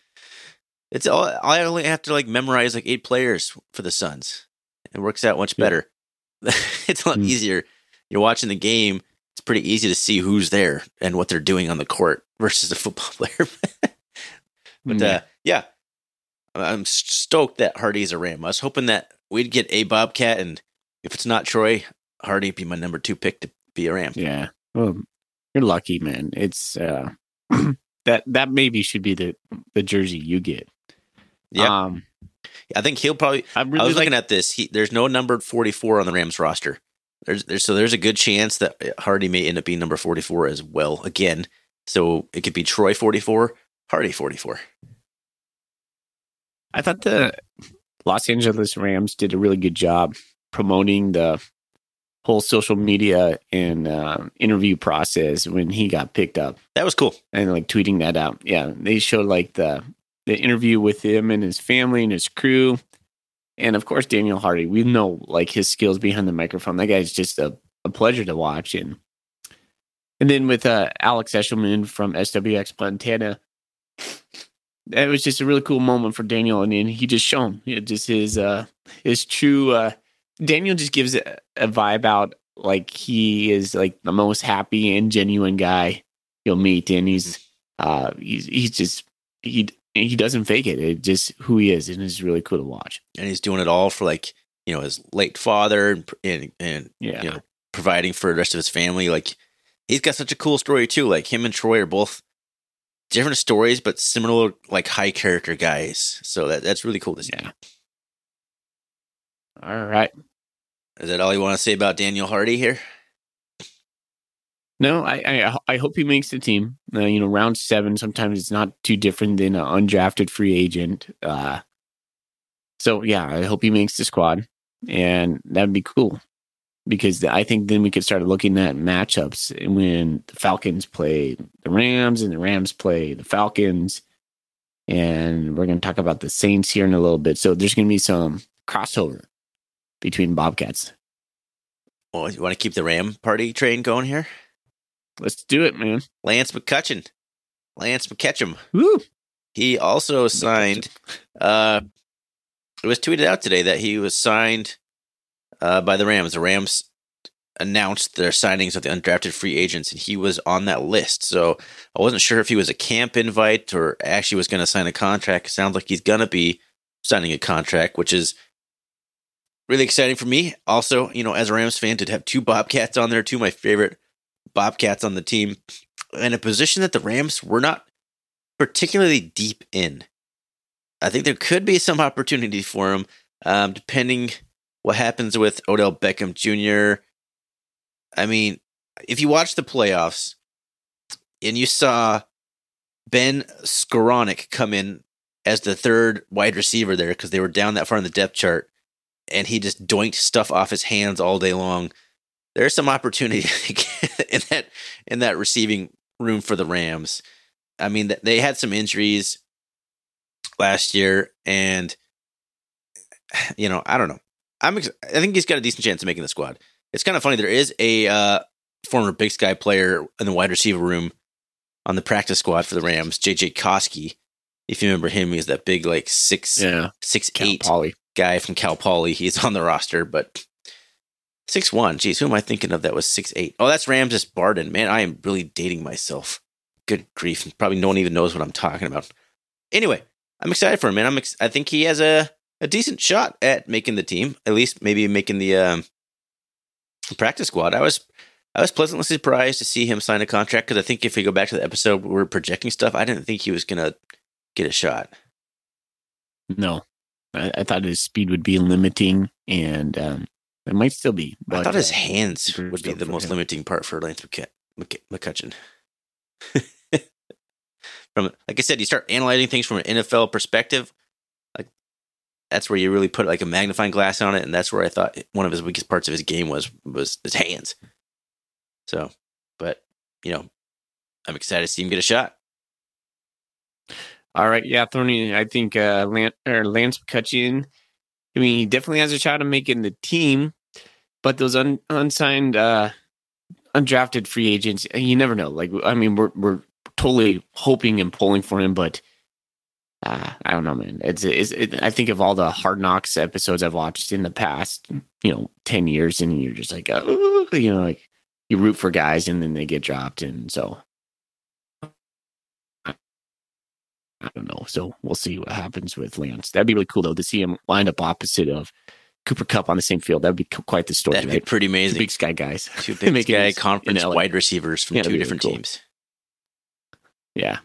[0.90, 4.46] It's all I only have to like memorize like eight players for the Suns.
[4.94, 5.64] It works out much Yeah.
[5.66, 5.90] better.
[6.88, 7.24] it's a lot Mm.
[7.26, 7.64] easier.
[8.08, 9.02] You're watching the game.
[9.34, 12.72] It's pretty easy to see who's there and what they're doing on the court versus
[12.72, 13.48] a football player.
[14.84, 15.06] But Yeah.
[15.08, 15.62] uh, yeah,
[16.54, 18.44] I'm stoked that Hardy's a Ram.
[18.44, 20.62] I was hoping that we'd get a Bobcat, and
[21.02, 21.84] if it's not Troy,
[22.22, 24.12] Hardy be my number two pick to be a Ram.
[24.16, 24.48] Yeah.
[24.74, 24.96] Well,
[25.58, 26.30] you're lucky, man.
[26.34, 27.10] It's uh
[28.04, 29.34] that that maybe should be the
[29.74, 30.68] the jersey you get.
[31.50, 32.04] Yeah, Um
[32.76, 33.44] I think he'll probably.
[33.56, 34.52] I I was like looking at this.
[34.52, 36.78] He, there's no numbered 44 on the Rams roster.
[37.24, 40.46] There's, there's so there's a good chance that Hardy may end up being number 44
[40.46, 41.46] as well again.
[41.86, 43.54] So it could be Troy 44,
[43.90, 44.60] Hardy 44.
[46.74, 47.32] I thought the
[48.04, 50.14] Los Angeles Rams did a really good job
[50.52, 51.42] promoting the
[52.24, 57.14] whole social media and uh, interview process when he got picked up That was cool.
[57.32, 58.40] and like tweeting that out.
[58.44, 59.82] Yeah, they showed like the
[60.26, 62.78] the interview with him and his family and his crew,
[63.56, 64.66] and of course Daniel Hardy.
[64.66, 66.76] We know like his skills behind the microphone.
[66.76, 68.74] That guy's just a, a pleasure to watch.
[68.74, 68.96] And
[70.20, 73.40] and then with uh, Alex Eshelman from SWX Montana,
[74.88, 76.62] that was just a really cool moment for Daniel.
[76.62, 78.66] And then he just shown yeah, just his uh
[79.04, 79.72] his true.
[79.72, 79.92] uh
[80.44, 85.12] Daniel just gives a, a vibe out like he is like the most happy and
[85.12, 86.02] genuine guy
[86.44, 87.38] you'll meet, and he's
[87.78, 89.04] uh he's he's just
[89.42, 90.78] he he doesn't fake it.
[90.78, 93.00] It's just who he is, and it's really cool to watch.
[93.16, 94.32] And he's doing it all for like,
[94.66, 97.40] you know, his late father and, and, and Yeah, you know,
[97.72, 99.08] providing for the rest of his family.
[99.08, 99.36] Like
[99.86, 101.08] he's got such a cool story too.
[101.08, 102.22] Like him and Troy are both
[103.10, 106.20] different stories, but similar, like high character guys.
[106.22, 107.30] So that that's really cool to see.
[107.32, 107.52] yeah.
[109.62, 110.10] All right.
[111.00, 112.78] Is that all you want to say about Daniel Hardy here?
[114.80, 116.78] No, I, I I hope he makes the team.
[116.94, 117.96] Uh, you know, round seven.
[117.96, 121.14] Sometimes it's not too different than an undrafted free agent.
[121.22, 121.60] Uh,
[122.78, 124.46] so yeah, I hope he makes the squad,
[124.88, 126.20] and that'd be cool
[126.86, 131.70] because I think then we could start looking at matchups when the Falcons play the
[131.70, 134.02] Rams and the Rams play the Falcons,
[134.86, 137.36] and we're going to talk about the Saints here in a little bit.
[137.36, 139.24] So there's going to be some crossover
[140.00, 140.92] between Bobcats.
[142.12, 144.26] Well, you want to keep the Ram party train going here?
[145.20, 146.02] Let's do it, man.
[146.22, 147.10] Lance McCutcheon,
[147.76, 148.56] Lance McCutcheon.
[148.72, 149.00] Woo!
[149.54, 150.88] He also signed.
[151.40, 151.80] Uh,
[152.82, 154.76] it was tweeted out today that he was signed
[155.60, 156.32] uh, by the Rams.
[156.32, 156.84] The Rams
[157.60, 161.24] announced their signings of the undrafted free agents, and he was on that list.
[161.24, 161.58] So
[161.96, 164.86] I wasn't sure if he was a camp invite or actually was going to sign
[164.86, 165.50] a contract.
[165.50, 166.60] Sounds like he's going to be
[167.02, 168.34] signing a contract, which is
[169.68, 170.54] really exciting for me.
[170.66, 173.40] Also, you know, as a Rams fan, to have two Bobcats on there, two of
[173.40, 173.98] my favorite
[174.54, 175.56] Bobcats on the team,
[176.14, 177.86] in a position that the Rams were not
[178.58, 180.04] particularly deep in.
[181.00, 183.06] I think there could be some opportunity for him,
[183.44, 184.30] um, depending
[184.82, 187.02] what happens with Odell Beckham Jr.
[188.16, 188.58] I mean,
[189.06, 190.34] if you watch the playoffs
[191.42, 192.22] and you saw
[193.08, 195.04] Ben Skowronek come in
[195.44, 198.34] as the third wide receiver there because they were down that far in the depth
[198.34, 198.68] chart,
[199.32, 201.90] and he just doinked stuff off his hands all day long.
[202.54, 203.48] There's some opportunity
[204.30, 204.66] in that
[205.06, 207.22] in that receiving room for the Rams.
[207.78, 209.38] I mean, they had some injuries
[210.58, 211.94] last year, and
[213.56, 214.18] you know, I don't know.
[214.60, 214.78] I'm.
[214.78, 216.58] Ex- I think he's got a decent chance of making the squad.
[216.92, 217.36] It's kind of funny.
[217.36, 218.40] There is a uh,
[218.88, 221.12] former Big Sky player in the wide receiver room
[221.86, 224.16] on the practice squad for the Rams, JJ Koski.
[224.66, 227.94] If you remember him, he was that big, like six Yeah, six Cal eight Poly.
[228.18, 229.14] Guy from Cal Poly.
[229.14, 230.44] He's on the roster, but
[231.48, 231.96] Six one.
[231.96, 233.56] Jeez, who am I thinking of that was six eight?
[233.58, 234.70] Oh, that's Ramses Barden.
[234.70, 236.42] Man, I am really dating myself.
[236.86, 237.50] Good grief.
[237.56, 239.10] Probably no one even knows what I'm talking about.
[239.72, 240.02] Anyway,
[240.40, 241.06] I'm excited for him, man.
[241.06, 242.28] I'm ex- I think he has a,
[242.60, 244.36] a decent shot at making the team.
[244.44, 245.84] At least maybe making the um,
[247.16, 247.74] practice squad.
[247.74, 248.04] I was
[248.54, 251.22] I was pleasantly surprised to see him sign a contract because I think if we
[251.22, 253.64] go back to the episode where we are projecting stuff, I didn't think he was
[253.64, 253.94] gonna
[254.54, 255.14] get a shot.
[256.50, 256.82] No,
[257.34, 260.26] I, I thought his speed would be limiting, and um,
[260.66, 261.36] it might still be.
[261.46, 263.30] But, I thought his uh, hands would be the most him.
[263.30, 265.52] limiting part for Lance McCutcheon.
[268.14, 270.92] From like I said, you start analyzing things from an NFL perspective.
[271.56, 271.68] Like
[272.50, 274.88] that's where you really put like a magnifying glass on it, and that's where I
[274.88, 277.76] thought one of his weakest parts of his game was was his hands.
[278.88, 279.10] So,
[279.58, 279.84] but
[280.24, 280.46] you know,
[281.28, 282.37] I'm excited to see him get a shot.
[284.34, 285.34] All right, yeah, Thorny.
[285.34, 287.64] I think uh, Lance, or Lance McCutcheon.
[288.36, 290.52] I mean, he definitely has a shot of making the team,
[291.22, 292.90] but those un, unsigned, uh,
[293.74, 295.48] undrafted free agents, you never know.
[295.48, 296.60] Like, I mean, we're we're
[296.96, 299.00] totally hoping and pulling for him, but
[300.04, 301.00] uh, I don't know, man.
[301.02, 304.30] It's, it's it, I think of all the Hard Knocks episodes I've watched in the
[304.30, 304.86] past,
[305.24, 308.08] you know, ten years, and you're just like, you know, like
[308.48, 310.78] you root for guys and then they get dropped, and so
[314.20, 314.64] I don't know.
[314.66, 316.50] So we'll see what happens with Lance.
[316.50, 318.72] That'd be really cool though to see him lined up opposite of
[319.26, 320.22] Cooper Kupp on the same field.
[320.22, 321.14] That'd be quite the story.
[321.14, 321.44] That'd right?
[321.44, 321.96] be pretty amazing.
[321.96, 325.54] Two big sky guys, two big sky conference wide receivers from yeah, two different really
[325.54, 325.58] cool.
[325.58, 325.80] teams.
[327.34, 327.58] Yeah.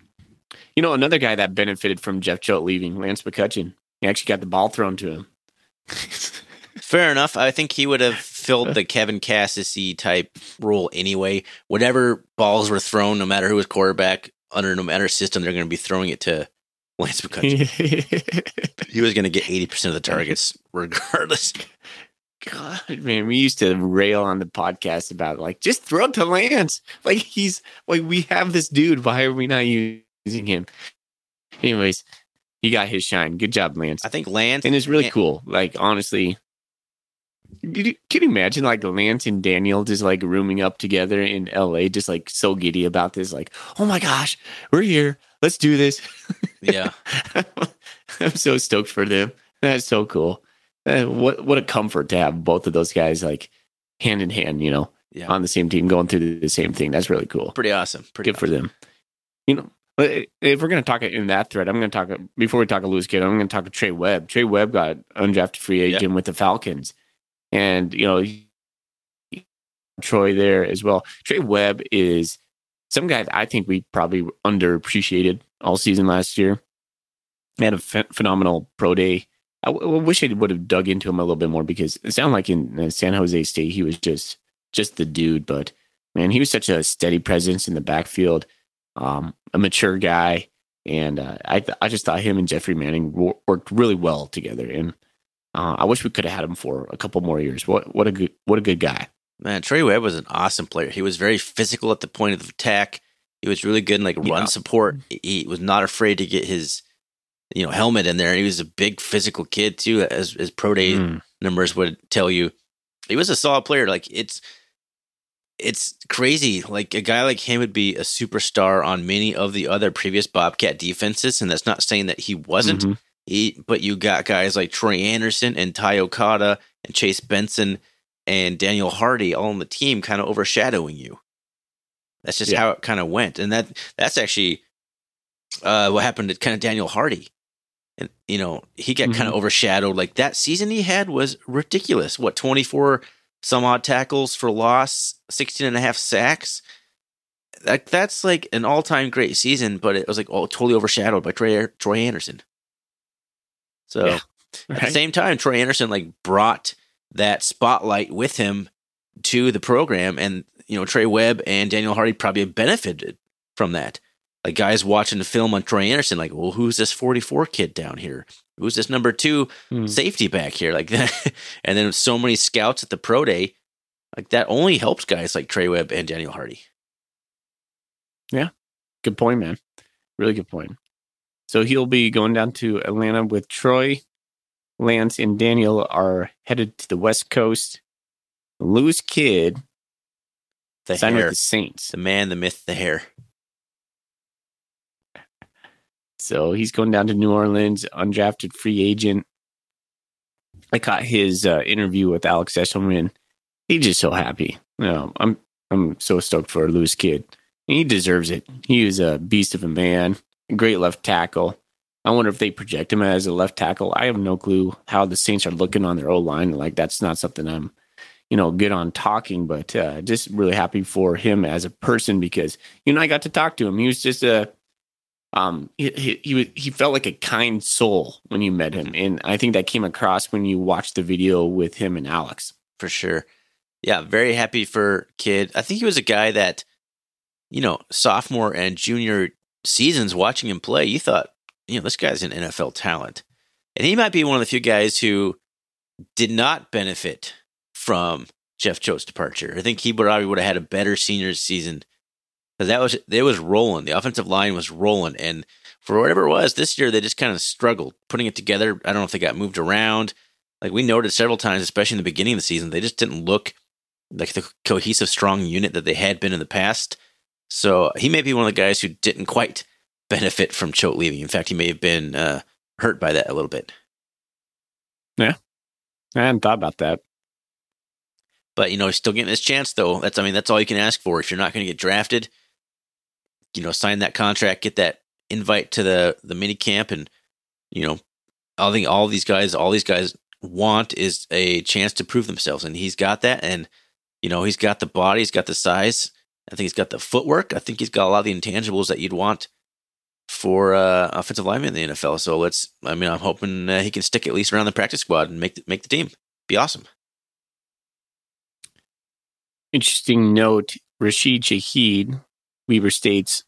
[0.76, 3.74] You know, another guy that benefited from Jeff Choate leaving, Lance McCutcheon.
[4.01, 5.28] He actually got the ball thrown to him.
[5.88, 7.38] Fair enough.
[7.38, 10.30] I think he would have filled the Kevin Cassidy type
[10.60, 11.43] role anyway.
[11.68, 15.66] Whatever balls were thrown, no matter who was quarterback, under no matter system, they're going
[15.66, 16.47] to be throwing it to
[16.99, 18.88] Lance McCutcheon.
[18.88, 21.54] he was going to get 80% of the targets regardless.
[22.45, 26.26] God, man, we used to rail on the podcast about like just throw it to
[26.26, 26.82] Lance.
[27.06, 29.06] Like he's like we have this dude.
[29.06, 30.66] Why are we not using him?
[31.62, 32.04] Anyways,
[32.62, 33.38] he got his shine.
[33.38, 34.04] Good job, Lance.
[34.04, 35.41] I think Lance and it's really cool.
[35.45, 36.38] Like honestly,
[37.62, 41.88] you, can you imagine like Lance and Daniel just like rooming up together in LA,
[41.88, 43.34] just like so giddy about this?
[43.34, 44.38] Like, oh my gosh,
[44.72, 45.18] we're here.
[45.41, 46.01] Let's do this.
[46.62, 46.91] Yeah.
[48.22, 49.34] I'm so stoked for them.
[49.62, 50.41] That's so cool.
[50.86, 53.49] Uh, what what a comfort to have both of those guys like
[53.99, 55.28] hand in hand, you know, yeah.
[55.28, 56.91] on the same team going through the same thing.
[56.91, 57.51] That's really cool.
[57.51, 58.06] Pretty awesome.
[58.14, 58.47] Pretty good awesome.
[58.47, 58.72] for them.
[59.45, 62.62] You know, if we're going to talk in that thread, I'm going to talk before
[62.62, 63.22] we talk a Lewis Kidd.
[63.22, 64.30] I'm going to talk to Trey Webb.
[64.30, 66.93] Trey Webb got undrafted free agent with the Falcons
[67.54, 68.24] and you know
[70.01, 71.06] Troy there as well.
[71.24, 72.38] Trey Webb is
[72.89, 76.62] some guy I think we probably underappreciated all season last year.
[77.58, 79.28] He Had a ph- phenomenal pro day.
[79.64, 82.34] I, wish I would have dug into him a little bit more because it sounded
[82.34, 84.38] like in uh, San Jose State he was just
[84.74, 85.45] just the dude.
[85.45, 85.72] But
[86.16, 88.45] man, he was such a steady presence in the backfield,
[88.95, 90.49] um, a mature guy,
[90.86, 93.14] and uh, I th- I just thought him and Jeffrey Manning
[93.47, 94.70] worked really well together.
[94.70, 94.93] And
[95.54, 97.68] uh, I wish we could have had him for a couple more years.
[97.68, 99.08] What what a good what a good guy.
[99.39, 100.89] Man, Trey Webb was an awesome player.
[100.89, 103.01] He was very physical at the point of attack.
[103.41, 104.45] He was really good in like run yeah.
[104.45, 104.97] support.
[105.10, 106.82] He was not afraid to get his
[107.54, 108.36] you know helmet in there.
[108.36, 111.22] He was a big physical kid too, as as pro day mm.
[111.41, 112.51] numbers would tell you.
[113.10, 113.88] He was a solid player.
[113.88, 114.41] Like it's
[115.60, 116.62] it's crazy.
[116.62, 120.26] Like a guy like him would be a superstar on many of the other previous
[120.26, 122.82] Bobcat defenses, and that's not saying that he wasn't.
[122.82, 122.93] Mm-hmm.
[123.26, 127.80] He, but you got guys like Troy Andersen and Ty Okada and Chase Benson
[128.28, 131.19] and Daniel Hardy all on the team kind of overshadowing you.
[132.24, 132.59] That's just yeah.
[132.59, 133.39] how it kind of went.
[133.39, 134.61] And that that's actually
[135.61, 137.30] uh, what happened to kind of Daniel Hardy.
[137.97, 139.17] And, you know, he got mm-hmm.
[139.17, 139.95] kind of overshadowed.
[139.95, 142.17] Like that season he had was ridiculous.
[142.17, 143.01] What, 24
[143.41, 146.61] some odd tackles for loss, 16 and a half sacks?
[147.65, 151.24] Like that's like an all time great season, but it was like oh, totally overshadowed
[151.24, 152.41] by Troy, Troy Andersen.
[153.93, 154.19] So yeah.
[154.69, 154.81] right.
[154.81, 156.73] at the same time, Troy Andersen like brought
[157.13, 158.69] that spotlight with him
[159.23, 163.19] to the program, and you know Trey Webb and Daniel Hardy probably benefited
[163.55, 163.99] from that.
[164.43, 167.97] Like guys watching the film on Troy Andersen, like, well, who's this 44 kid down
[167.97, 168.25] here?
[168.57, 169.85] Who's this number two hmm.
[169.85, 170.73] safety back here?
[170.73, 171.31] Like that,
[171.63, 173.53] and then so many scouts at the pro day,
[174.17, 176.61] like that only helps guys like Trey Webb and Daniel Hardy.
[178.31, 178.49] Yeah,
[179.03, 179.59] good point, man.
[180.17, 180.71] Really good point.
[181.54, 184.01] So he'll be going down to Atlanta with Troy.
[184.80, 187.80] Lance and Daniel are headed to the West Coast.
[188.60, 189.62] Lewis Kidd
[190.88, 191.26] the signed hair.
[191.26, 191.89] with the Saints.
[191.89, 193.04] The man, the myth, the hair.
[196.18, 199.28] So he's going down to New Orleans, undrafted free agent.
[200.72, 203.12] I caught his uh, interview with Alex Eshelman
[203.68, 204.58] he's just so happy.
[204.80, 205.38] You know, I'm
[205.70, 207.26] I'm so stoked for Lewis Kidd.
[207.68, 208.43] He deserves it.
[208.66, 210.18] He is a beast of a man,
[210.58, 211.58] great left tackle.
[212.06, 213.93] I wonder if they project him as a left tackle.
[213.95, 216.51] I have no clue how the Saints are looking on their O line.
[216.51, 217.72] Like that's not something I'm,
[218.30, 222.20] you know, good on talking, but uh, just really happy for him as a person
[222.20, 223.78] because you know I got to talk to him.
[223.78, 224.51] He was just a,
[225.32, 229.22] um, he he he, he felt like a kind soul when you met him, and
[229.24, 232.54] I think that came across when you watched the video with him and Alex.
[232.80, 233.26] for sure.
[233.82, 235.51] Yeah, very happy for Kidd.
[235.56, 236.64] I think he was a guy that,
[237.49, 239.30] you know, sophomore and junior
[239.66, 241.30] seasons watching him play, you thought,
[241.68, 243.24] you know, this guy's an NFL talent.
[243.76, 245.39] And he might be one of the few guys who
[246.16, 247.34] did not benefit
[247.74, 249.53] from Jeff Choate's departure.
[249.57, 251.84] I think he probably would have had a better senior season
[252.57, 253.86] because that was it was rolling.
[253.86, 255.45] The offensive line was rolling, and
[255.80, 258.80] for whatever it was, this year they just kind of struggled putting it together.
[258.86, 260.14] I don't know if they got moved around.
[260.61, 263.26] Like we noted several times, especially in the beginning of the season, they just didn't
[263.26, 263.53] look
[264.11, 266.95] like the cohesive, strong unit that they had been in the past.
[267.54, 269.64] So he may be one of the guys who didn't quite
[270.10, 271.20] benefit from Choate leaving.
[271.20, 272.41] In fact, he may have been uh,
[272.80, 273.72] hurt by that a little bit.
[275.18, 275.36] Yeah.
[276.16, 277.01] I hadn't thought about that.
[278.56, 279.99] But you know, he's still getting his chance though.
[279.99, 281.20] That's I mean, that's all you can ask for.
[281.20, 282.28] If you're not going to get drafted,
[283.54, 287.08] you know, sign that contract, get that invite to the the mini camp, and
[287.70, 287.99] you know,
[288.58, 292.64] I think all these guys, all these guys want is a chance to prove themselves,
[292.64, 293.43] and he's got that.
[293.43, 293.70] And
[294.24, 296.12] you know, he's got the body, he's got the size.
[296.51, 297.53] I think he's got the footwork.
[297.53, 299.47] I think he's got a lot of the intangibles that you'd want
[300.27, 302.19] for uh, offensive lineman in the NFL.
[302.19, 302.69] So let's.
[302.85, 305.39] I mean, I'm hoping uh, he can stick at least around the practice squad and
[305.39, 306.09] make the, make the team.
[306.47, 306.83] Be awesome.
[309.71, 312.21] Interesting note Rashid Shaheed,
[312.67, 313.43] Weber State's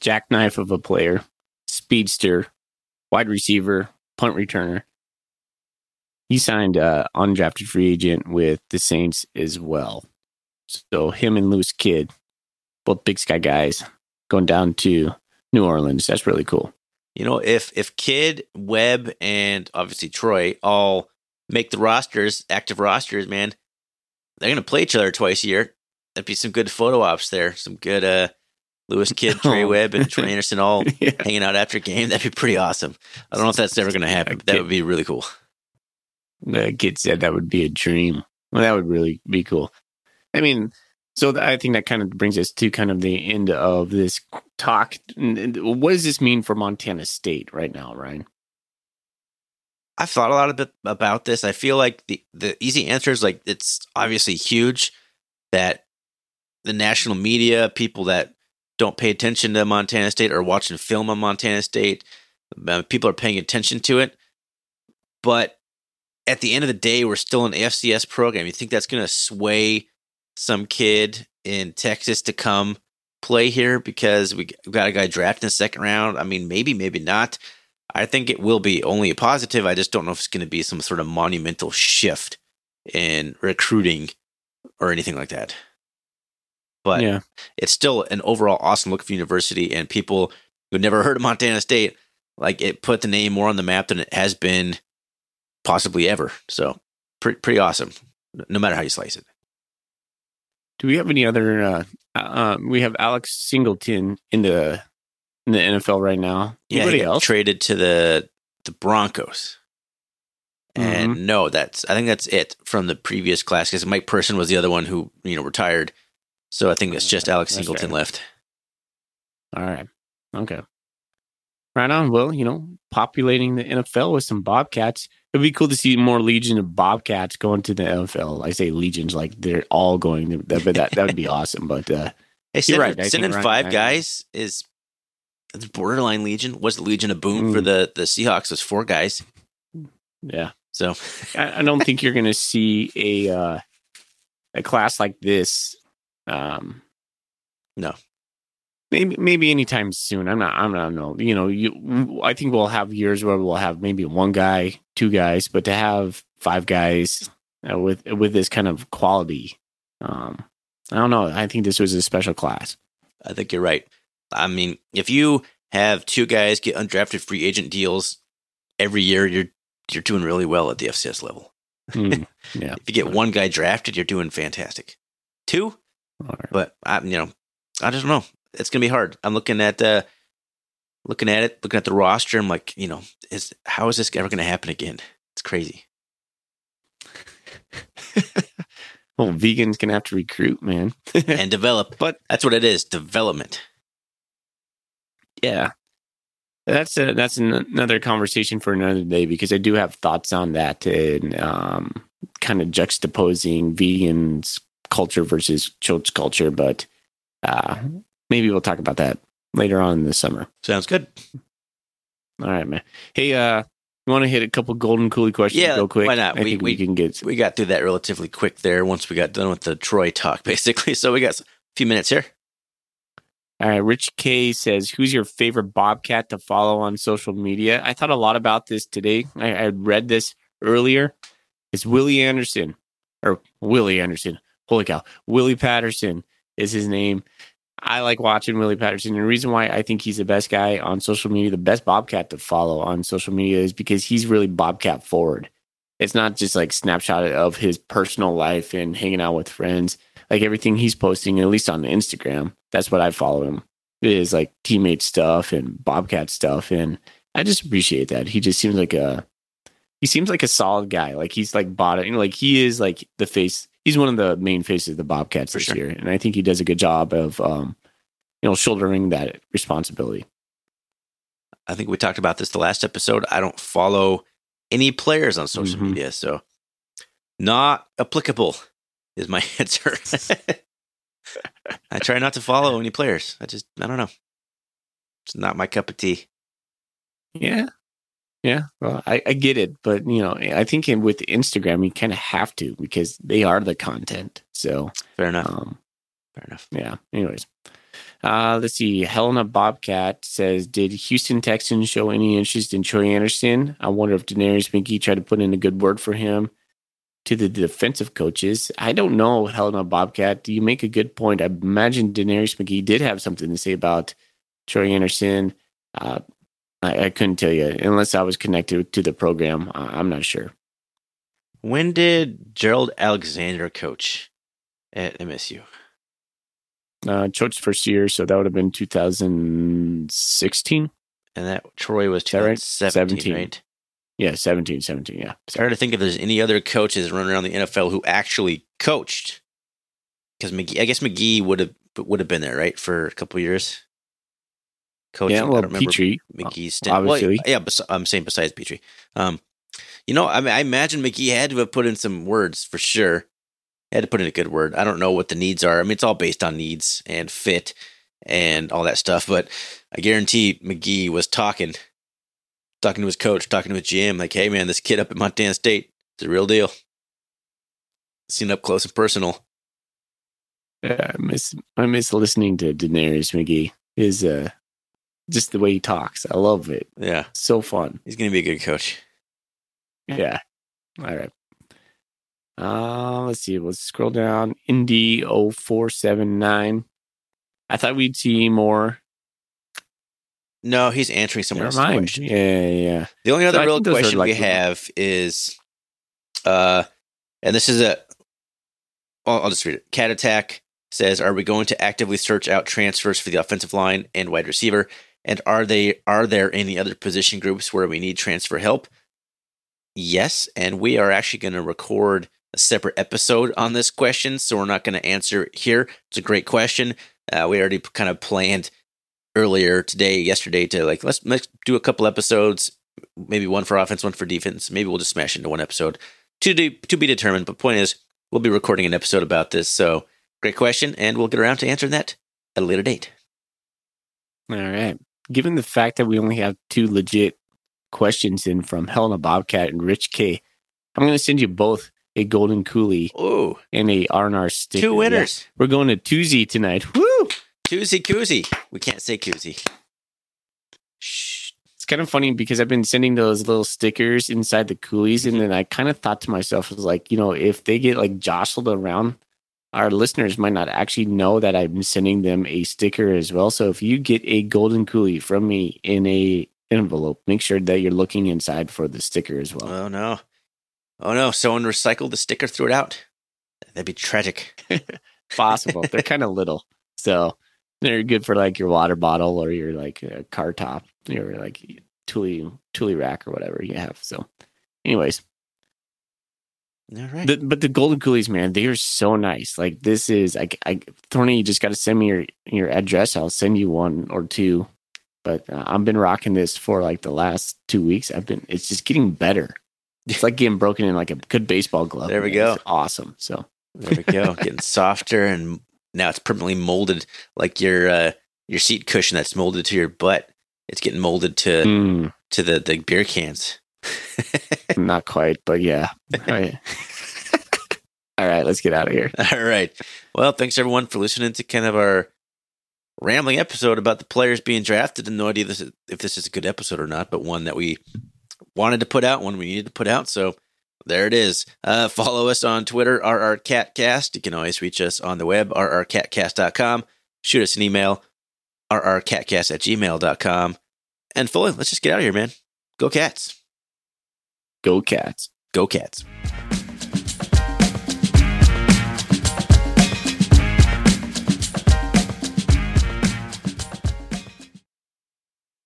[0.00, 1.24] jackknife of a player,
[1.66, 2.46] speedster,
[3.10, 4.82] wide receiver, punt returner.
[6.28, 10.04] He signed uh, undrafted free agent with the Saints as well.
[10.68, 12.10] So him and Lewis Kidd,
[12.84, 13.82] both Big Sky guys,
[14.28, 15.12] going down to
[15.52, 16.06] New Orleans.
[16.06, 16.72] That's really cool.
[17.14, 21.08] You know, if if Kidd, Webb, and obviously Troy all
[21.48, 23.52] make the rosters, active rosters, man,
[24.38, 25.74] they're gonna play each other twice a year.
[26.14, 27.54] That'd be some good photo ops there.
[27.56, 28.28] Some good uh
[28.88, 29.68] Lewis Kidd, Trey Oh.
[29.68, 31.10] Webb, and Troy Andersen all Yeah.
[31.20, 32.10] hanging out after a game.
[32.10, 32.94] That'd be pretty awesome.
[33.32, 35.24] I don't know if that's ever gonna happen, but that would be really cool.
[36.42, 38.22] The kid said that would be a dream.
[38.52, 39.72] Well, that would really be cool.
[40.38, 40.72] I mean,
[41.16, 44.20] so I think that kind of brings us to kind of the end of this
[44.56, 44.94] talk.
[45.16, 48.24] What does this mean for Montana State right now, Ryan?
[49.98, 51.42] I've thought a lot of about this.
[51.42, 54.92] I feel like the the easy answer is like it's obviously huge
[55.50, 55.86] that
[56.62, 58.34] the national media, people that
[58.78, 62.04] don't pay attention to Montana State or watching film on Montana State,
[62.68, 64.16] uh, people are paying attention to it.
[65.24, 65.58] But
[66.28, 68.46] at the end of the day, we're still an FCS program.
[68.46, 69.88] You think that's going to sway
[70.38, 72.76] some kid in Texas to come
[73.20, 76.18] play here because we got a guy drafted in the second round?
[76.18, 77.38] I mean, maybe, maybe not.
[77.94, 79.66] I think it will be only a positive.
[79.66, 82.38] I just don't know if it's going to be some sort of monumental shift
[82.92, 84.10] in recruiting
[84.78, 85.54] or anything like that.
[86.84, 87.20] But yeah,
[87.56, 90.32] it's still an overall awesome look for university, and people
[90.70, 91.96] who never heard of Montana State,
[92.36, 94.76] like it put the name more on the map than it has been
[95.64, 96.30] possibly ever.
[96.48, 96.78] So
[97.20, 97.90] pretty pretty awesome,
[98.48, 99.24] no matter how you slice it.
[100.78, 101.62] Do we have any other?
[101.62, 104.82] Uh, uh, we have Alex Singleton in the
[105.46, 106.56] in the NFL right now.
[106.68, 107.24] Yeah, Anybody he else?
[107.24, 108.28] traded to the
[108.64, 109.56] the Broncos.
[110.74, 111.26] And Mm-hmm.
[111.26, 114.56] no, that's I think that's it from the previous class because Mike Person was the
[114.56, 115.92] other one who you know retired.
[116.50, 117.96] So I think it's just Alex That's Singleton right.
[117.98, 118.22] left.
[119.56, 119.86] All right.
[120.34, 120.60] Okay.
[121.74, 122.10] Right on.
[122.10, 125.08] Well, you know, populating the NFL with some Bobcats.
[125.34, 128.44] It'd be cool to see more legion of Bobcats going to the NFL.
[128.46, 130.30] I say legions like they're all going.
[130.30, 131.66] To, that, but that that would be awesome.
[131.68, 132.10] But uh,
[132.54, 133.04] Hey, You're right.
[133.04, 134.64] Sending five Ryan- guys is
[135.54, 136.60] it's borderline Legion.
[136.60, 137.64] Was the Legion of Boom for Mm.
[137.64, 138.50] the the Seahawks?
[138.50, 139.22] Was four guys.
[140.22, 140.94] yeah, So
[141.34, 143.58] I, I don't think you're going to see a uh,
[144.54, 145.76] a class like this.
[146.26, 146.80] Um,
[147.76, 147.94] No.
[148.90, 150.28] Maybe maybe anytime soon.
[150.28, 150.54] I'm not.
[150.54, 150.92] I'm not.
[150.92, 151.16] No.
[151.18, 151.48] You know.
[151.48, 152.20] You.
[152.22, 155.74] I think we'll have years where we'll have maybe one guy, two guys, but to
[155.74, 157.28] have five guys
[157.70, 159.58] uh, with with this kind of quality,
[160.00, 160.42] um,
[160.90, 161.26] I don't know.
[161.26, 162.76] I think this was a special class.
[163.24, 163.86] I think you're right.
[164.32, 168.18] I mean, if you have two guys get undrafted free agent deals
[168.78, 169.48] every year, you're
[169.92, 171.52] you're doing really well at the FCS level.
[171.92, 172.74] Mm, yeah.
[172.74, 174.96] If you get one guy drafted, you're doing fantastic.
[175.46, 175.76] Two,
[176.20, 176.48] right.
[176.50, 177.30] but I, you know,
[177.82, 178.24] I just don't know.
[178.54, 179.16] It's gonna be hard.
[179.22, 180.02] I'm looking at uh,
[181.06, 182.38] looking at it, looking at the roster.
[182.38, 184.98] I'm like, you know, is how is this ever gonna happen again?
[185.34, 185.84] It's crazy.
[189.18, 190.94] Well, Vigen's gonna have to recruit, man.
[191.26, 191.96] and develop.
[191.98, 193.60] But- that's what it is development.
[195.42, 195.72] yeah,
[196.66, 200.52] that's a, that's an, another conversation for another day because I do have thoughts on
[200.52, 201.92] that and um,
[202.40, 206.52] kind of juxtaposing Vigen's culture versus church culture.
[206.52, 206.86] But
[207.42, 207.76] uh,
[208.30, 209.18] maybe we'll talk about that
[209.54, 210.46] later on in the summer.
[210.62, 211.06] Sounds good.
[212.42, 212.82] All right, man.
[213.14, 213.62] Hey, uh,
[214.06, 216.06] you want to hit a couple golden coolie questions Yeah, real quick?
[216.06, 216.38] why not?
[216.38, 217.22] I We- think we, we- can get.
[217.22, 220.42] We got through that relatively quick there once we got done with the Troy talk,
[220.44, 220.94] basically.
[220.94, 221.44] So we got a
[221.76, 222.24] few minutes here.
[223.60, 227.92] All right, Rich K says, "Who's your favorite Bobcat to follow on social media?" I
[227.92, 229.26] thought a lot about this today.
[229.34, 231.14] I, I read this earlier.
[231.72, 232.76] It's Willie Anderson
[233.20, 234.38] or Willie Anderson.
[234.68, 236.22] Holy cow, Willie Patterson
[236.56, 237.24] is his name.
[237.82, 239.14] I like watching Willie Patterson.
[239.14, 241.84] And the reason why I think he's the best guy on social media, the best
[241.84, 245.48] Bobcat to follow on social media, is because he's really Bobcat forward.
[245.98, 249.98] It's not just like snapshot of his personal life and hanging out with friends.
[250.30, 253.62] Like everything he's posting, at least on Instagram, that's what I follow him.
[254.00, 256.98] Is like teammate stuff and Bobcat stuff, and
[257.34, 258.28] I just appreciate that.
[258.28, 259.26] He just seems like a
[260.00, 261.14] he seems like a solid guy.
[261.14, 262.06] Like he's like it.
[262.06, 263.67] You know, like he is like the face.
[263.84, 265.76] He's one of the main faces of the Bobcats For this sure.
[265.76, 267.74] year, and I think he does a good job of um,
[268.42, 270.26] you know shouldering that responsibility.
[271.66, 273.24] I think we talked about this the last episode.
[273.30, 274.24] I don't follow
[274.70, 275.88] any players on social Mhm.
[275.88, 276.42] media, so
[277.38, 278.56] not applicable
[279.16, 279.96] is my answer.
[281.90, 283.36] I try not to follow any players.
[283.40, 284.08] I just I don't know.
[285.26, 286.26] It's not my cup of tea.
[287.34, 287.68] Yeah.
[288.48, 288.62] Yeah.
[288.80, 289.76] Well, I, I get it.
[289.82, 293.44] But, you know, I think in, with Instagram, you kind of have to because they
[293.44, 294.42] are the content.
[294.54, 295.46] So, Fair enough.
[295.50, 295.78] um,
[296.34, 296.66] Fair enough.
[296.70, 296.96] yeah.
[297.12, 297.46] Anyways,
[298.24, 299.02] uh, let's see.
[299.02, 303.76] Helena Bobcat says, Did Houston Texans show any interest in Troy Andersen?
[303.80, 306.50] I wonder if Denarius McGee tried to put in a good word for him
[307.26, 308.72] to the defensive coaches.
[308.78, 310.48] I don't know, Helena Bobcat.
[310.48, 311.42] You make a good point.
[311.42, 314.14] I imagine Denarius McGee did have something to say about
[314.66, 315.52] Troy Andersen.
[315.94, 316.20] Uh,
[316.82, 319.72] I, I couldn't tell you unless I was connected to the program.
[319.74, 320.52] I, I'm not sure.
[321.60, 324.30] When did Gerald Alexander coach
[324.92, 325.62] at MSU?
[327.06, 330.90] Uh, Choate's first year, so that would have been 2016.
[331.36, 332.58] And that Troy was Is that right?
[332.58, 333.34] 17.
[333.34, 333.62] right?
[334.18, 335.18] Yeah, 17, 17.
[335.18, 335.34] Yeah.
[335.46, 338.66] It's hard to think if there's any other coaches running around the NFL who actually
[338.80, 339.40] coached.
[340.38, 343.40] Because McGee, I guess McGee would have would have been there, right, for a couple
[343.40, 343.82] years.
[345.18, 345.36] Coaching.
[345.36, 346.18] yeah, I well, don't remember Pitre.
[346.36, 346.94] McGee's stint.
[346.94, 347.40] Well, obviously.
[347.44, 348.78] yeah, bes- I'm saying besides Pitre.
[349.16, 349.40] Um,
[350.06, 352.78] you know, I mean, I imagine McGee had to have put in some words for
[352.78, 353.26] sure.
[353.90, 354.76] He had to put in a good word.
[354.76, 355.80] I don't know what the needs are.
[355.80, 357.74] I mean, it's all based on needs and fit
[358.22, 359.26] and all that stuff.
[359.26, 359.48] But
[359.92, 361.74] I guarantee McGee was talking,
[362.80, 365.16] talking to his coach, talking to his GM, like, "Hey, man, this kid up at
[365.16, 365.90] Montana State
[366.20, 366.70] is a real deal.
[368.28, 369.44] Seen up close and personal."
[370.82, 373.72] Yeah, I miss I miss listening to Denarius McGee.
[373.96, 374.50] His uh
[375.30, 376.26] just the way he talks.
[376.30, 376.88] I love it.
[376.98, 378.00] Yeah, So fun.
[378.04, 378.98] he's gonna be a good coach.
[380.06, 380.40] Yeah.
[380.98, 381.30] All right.
[382.56, 383.58] Uh let's see.
[383.58, 384.54] Let's scroll down.
[384.66, 386.84] Indy 0479.
[387.70, 388.98] I thought we'd see more.
[390.64, 392.00] No, he's answering someone Never else's mind.
[392.00, 392.24] question.
[392.24, 393.06] Yeah, yeah, yeah.
[393.24, 395.56] The only other I real think those are question we have is,
[396.44, 396.82] uh,
[397.42, 397.96] and this is a,
[399.24, 399.90] I'll, I'll just read it.
[399.92, 404.06] Cat Attack says, "Are we going to actively search out transfers for the offensive line
[404.16, 404.88] and wide receiver?
[405.28, 408.88] And are they are there any other position groups where we need transfer help?"
[409.94, 414.56] Yes, and we are actually going to record a separate episode on this question, so
[414.56, 415.88] we're not going to answer it here.
[416.10, 416.94] It's a great question.
[417.30, 418.70] Uh, we already kind of planned
[419.36, 422.72] earlier today, yesterday, to like let's let's do a couple episodes
[423.16, 424.70] maybe one for offense, one for defense.
[424.70, 425.98] Maybe we'll just smash into one episode.
[426.42, 427.46] To to be determined.
[427.46, 427.96] But point is,
[428.30, 429.68] we'll be recording an episode about this.
[429.68, 430.06] So
[430.42, 432.16] great question, and we'll get around to answering that
[432.56, 433.10] at a later date.
[434.50, 434.98] All right.
[435.30, 437.38] Given the fact that we only have two legit
[437.92, 440.40] questions in from Helena Bobcat and Rich K,
[440.96, 444.82] I'm going to send you both a golden coolie Oh, and a R&R sticker.
[444.82, 445.44] two winners.
[445.44, 445.50] Yeah.
[445.58, 446.94] We're going to Tuesday tonight.
[446.94, 447.28] Woo!
[447.68, 448.50] Koozie koozie.
[448.70, 449.62] We can't say koozie.
[450.98, 451.52] Shh.
[451.76, 455.40] It's kind of funny because I've been sending those little stickers inside the coolies, and
[455.40, 457.96] then I kind of thought to myself, I was like, you know, if they get
[457.96, 459.14] like jostled around,
[459.72, 463.50] our listeners might not actually know that I'm sending them a sticker as well.
[463.50, 467.80] So if you get a golden coolie from me in a envelope, make sure that
[467.80, 469.68] you're looking inside for the sticker as well.
[469.68, 470.20] Oh no.
[471.00, 471.30] Oh no.
[471.30, 473.04] Someone recycled the sticker, threw it out.
[473.74, 474.64] That'd be tragic.
[475.36, 475.82] Possible.
[475.82, 476.64] They're kind of little,
[476.96, 477.36] so
[477.80, 481.82] they're good for like your water bottle or your like uh, car top, your like
[482.06, 483.98] Thule Thule rack or whatever you have.
[484.00, 484.26] So,
[484.84, 485.22] anyways,
[486.96, 487.26] All right.
[487.26, 489.58] The, but the golden coolies, man, they are so nice.
[489.58, 490.80] Like this is, I, I
[491.10, 493.16] Thorny, you just got to send me your your address.
[493.16, 494.66] I'll send you one or two.
[495.24, 498.10] But uh, I've been rocking this for like the last two weeks.
[498.10, 499.54] I've been, it's just getting better.
[500.06, 502.08] It's like getting broken in like a good baseball glove.
[502.08, 502.34] There we man.
[502.36, 502.52] go.
[502.54, 503.14] It's awesome.
[503.18, 504.32] So There we go.
[504.42, 505.60] Getting softer and
[505.92, 507.04] now it's permanently molded
[507.36, 508.12] like your uh,
[508.46, 510.30] your seat cushion that's molded to your butt.
[510.66, 513.60] It's getting molded to mm, to the, the beer cans.
[514.76, 515.88] Not quite, but yeah.
[516.14, 516.58] All right.
[518.18, 519.10] All right, let's get out of here.
[519.32, 519.72] All right.
[520.14, 522.08] Well, thanks everyone for listening to kind of our
[523.00, 525.06] rambling episode about the players being drafted.
[525.06, 527.44] And no idea this is, if this is a good episode or not, but one
[527.44, 527.76] that we
[528.56, 530.08] wanted to put out, one we needed to put out.
[530.08, 530.34] So
[530.84, 531.46] there it is.
[531.62, 534.16] Uh, follow us on Twitter, RRCatcast.
[534.16, 536.84] You can always reach us on the web, rrcatcast.com.
[537.22, 538.02] Shoot us an email,
[538.72, 540.56] rrcatcast at gmail.com.
[541.14, 542.30] And fully, let's just get out of here, man.
[542.78, 543.37] Go cats.
[544.64, 545.30] Go cats.
[545.52, 546.04] Go cats.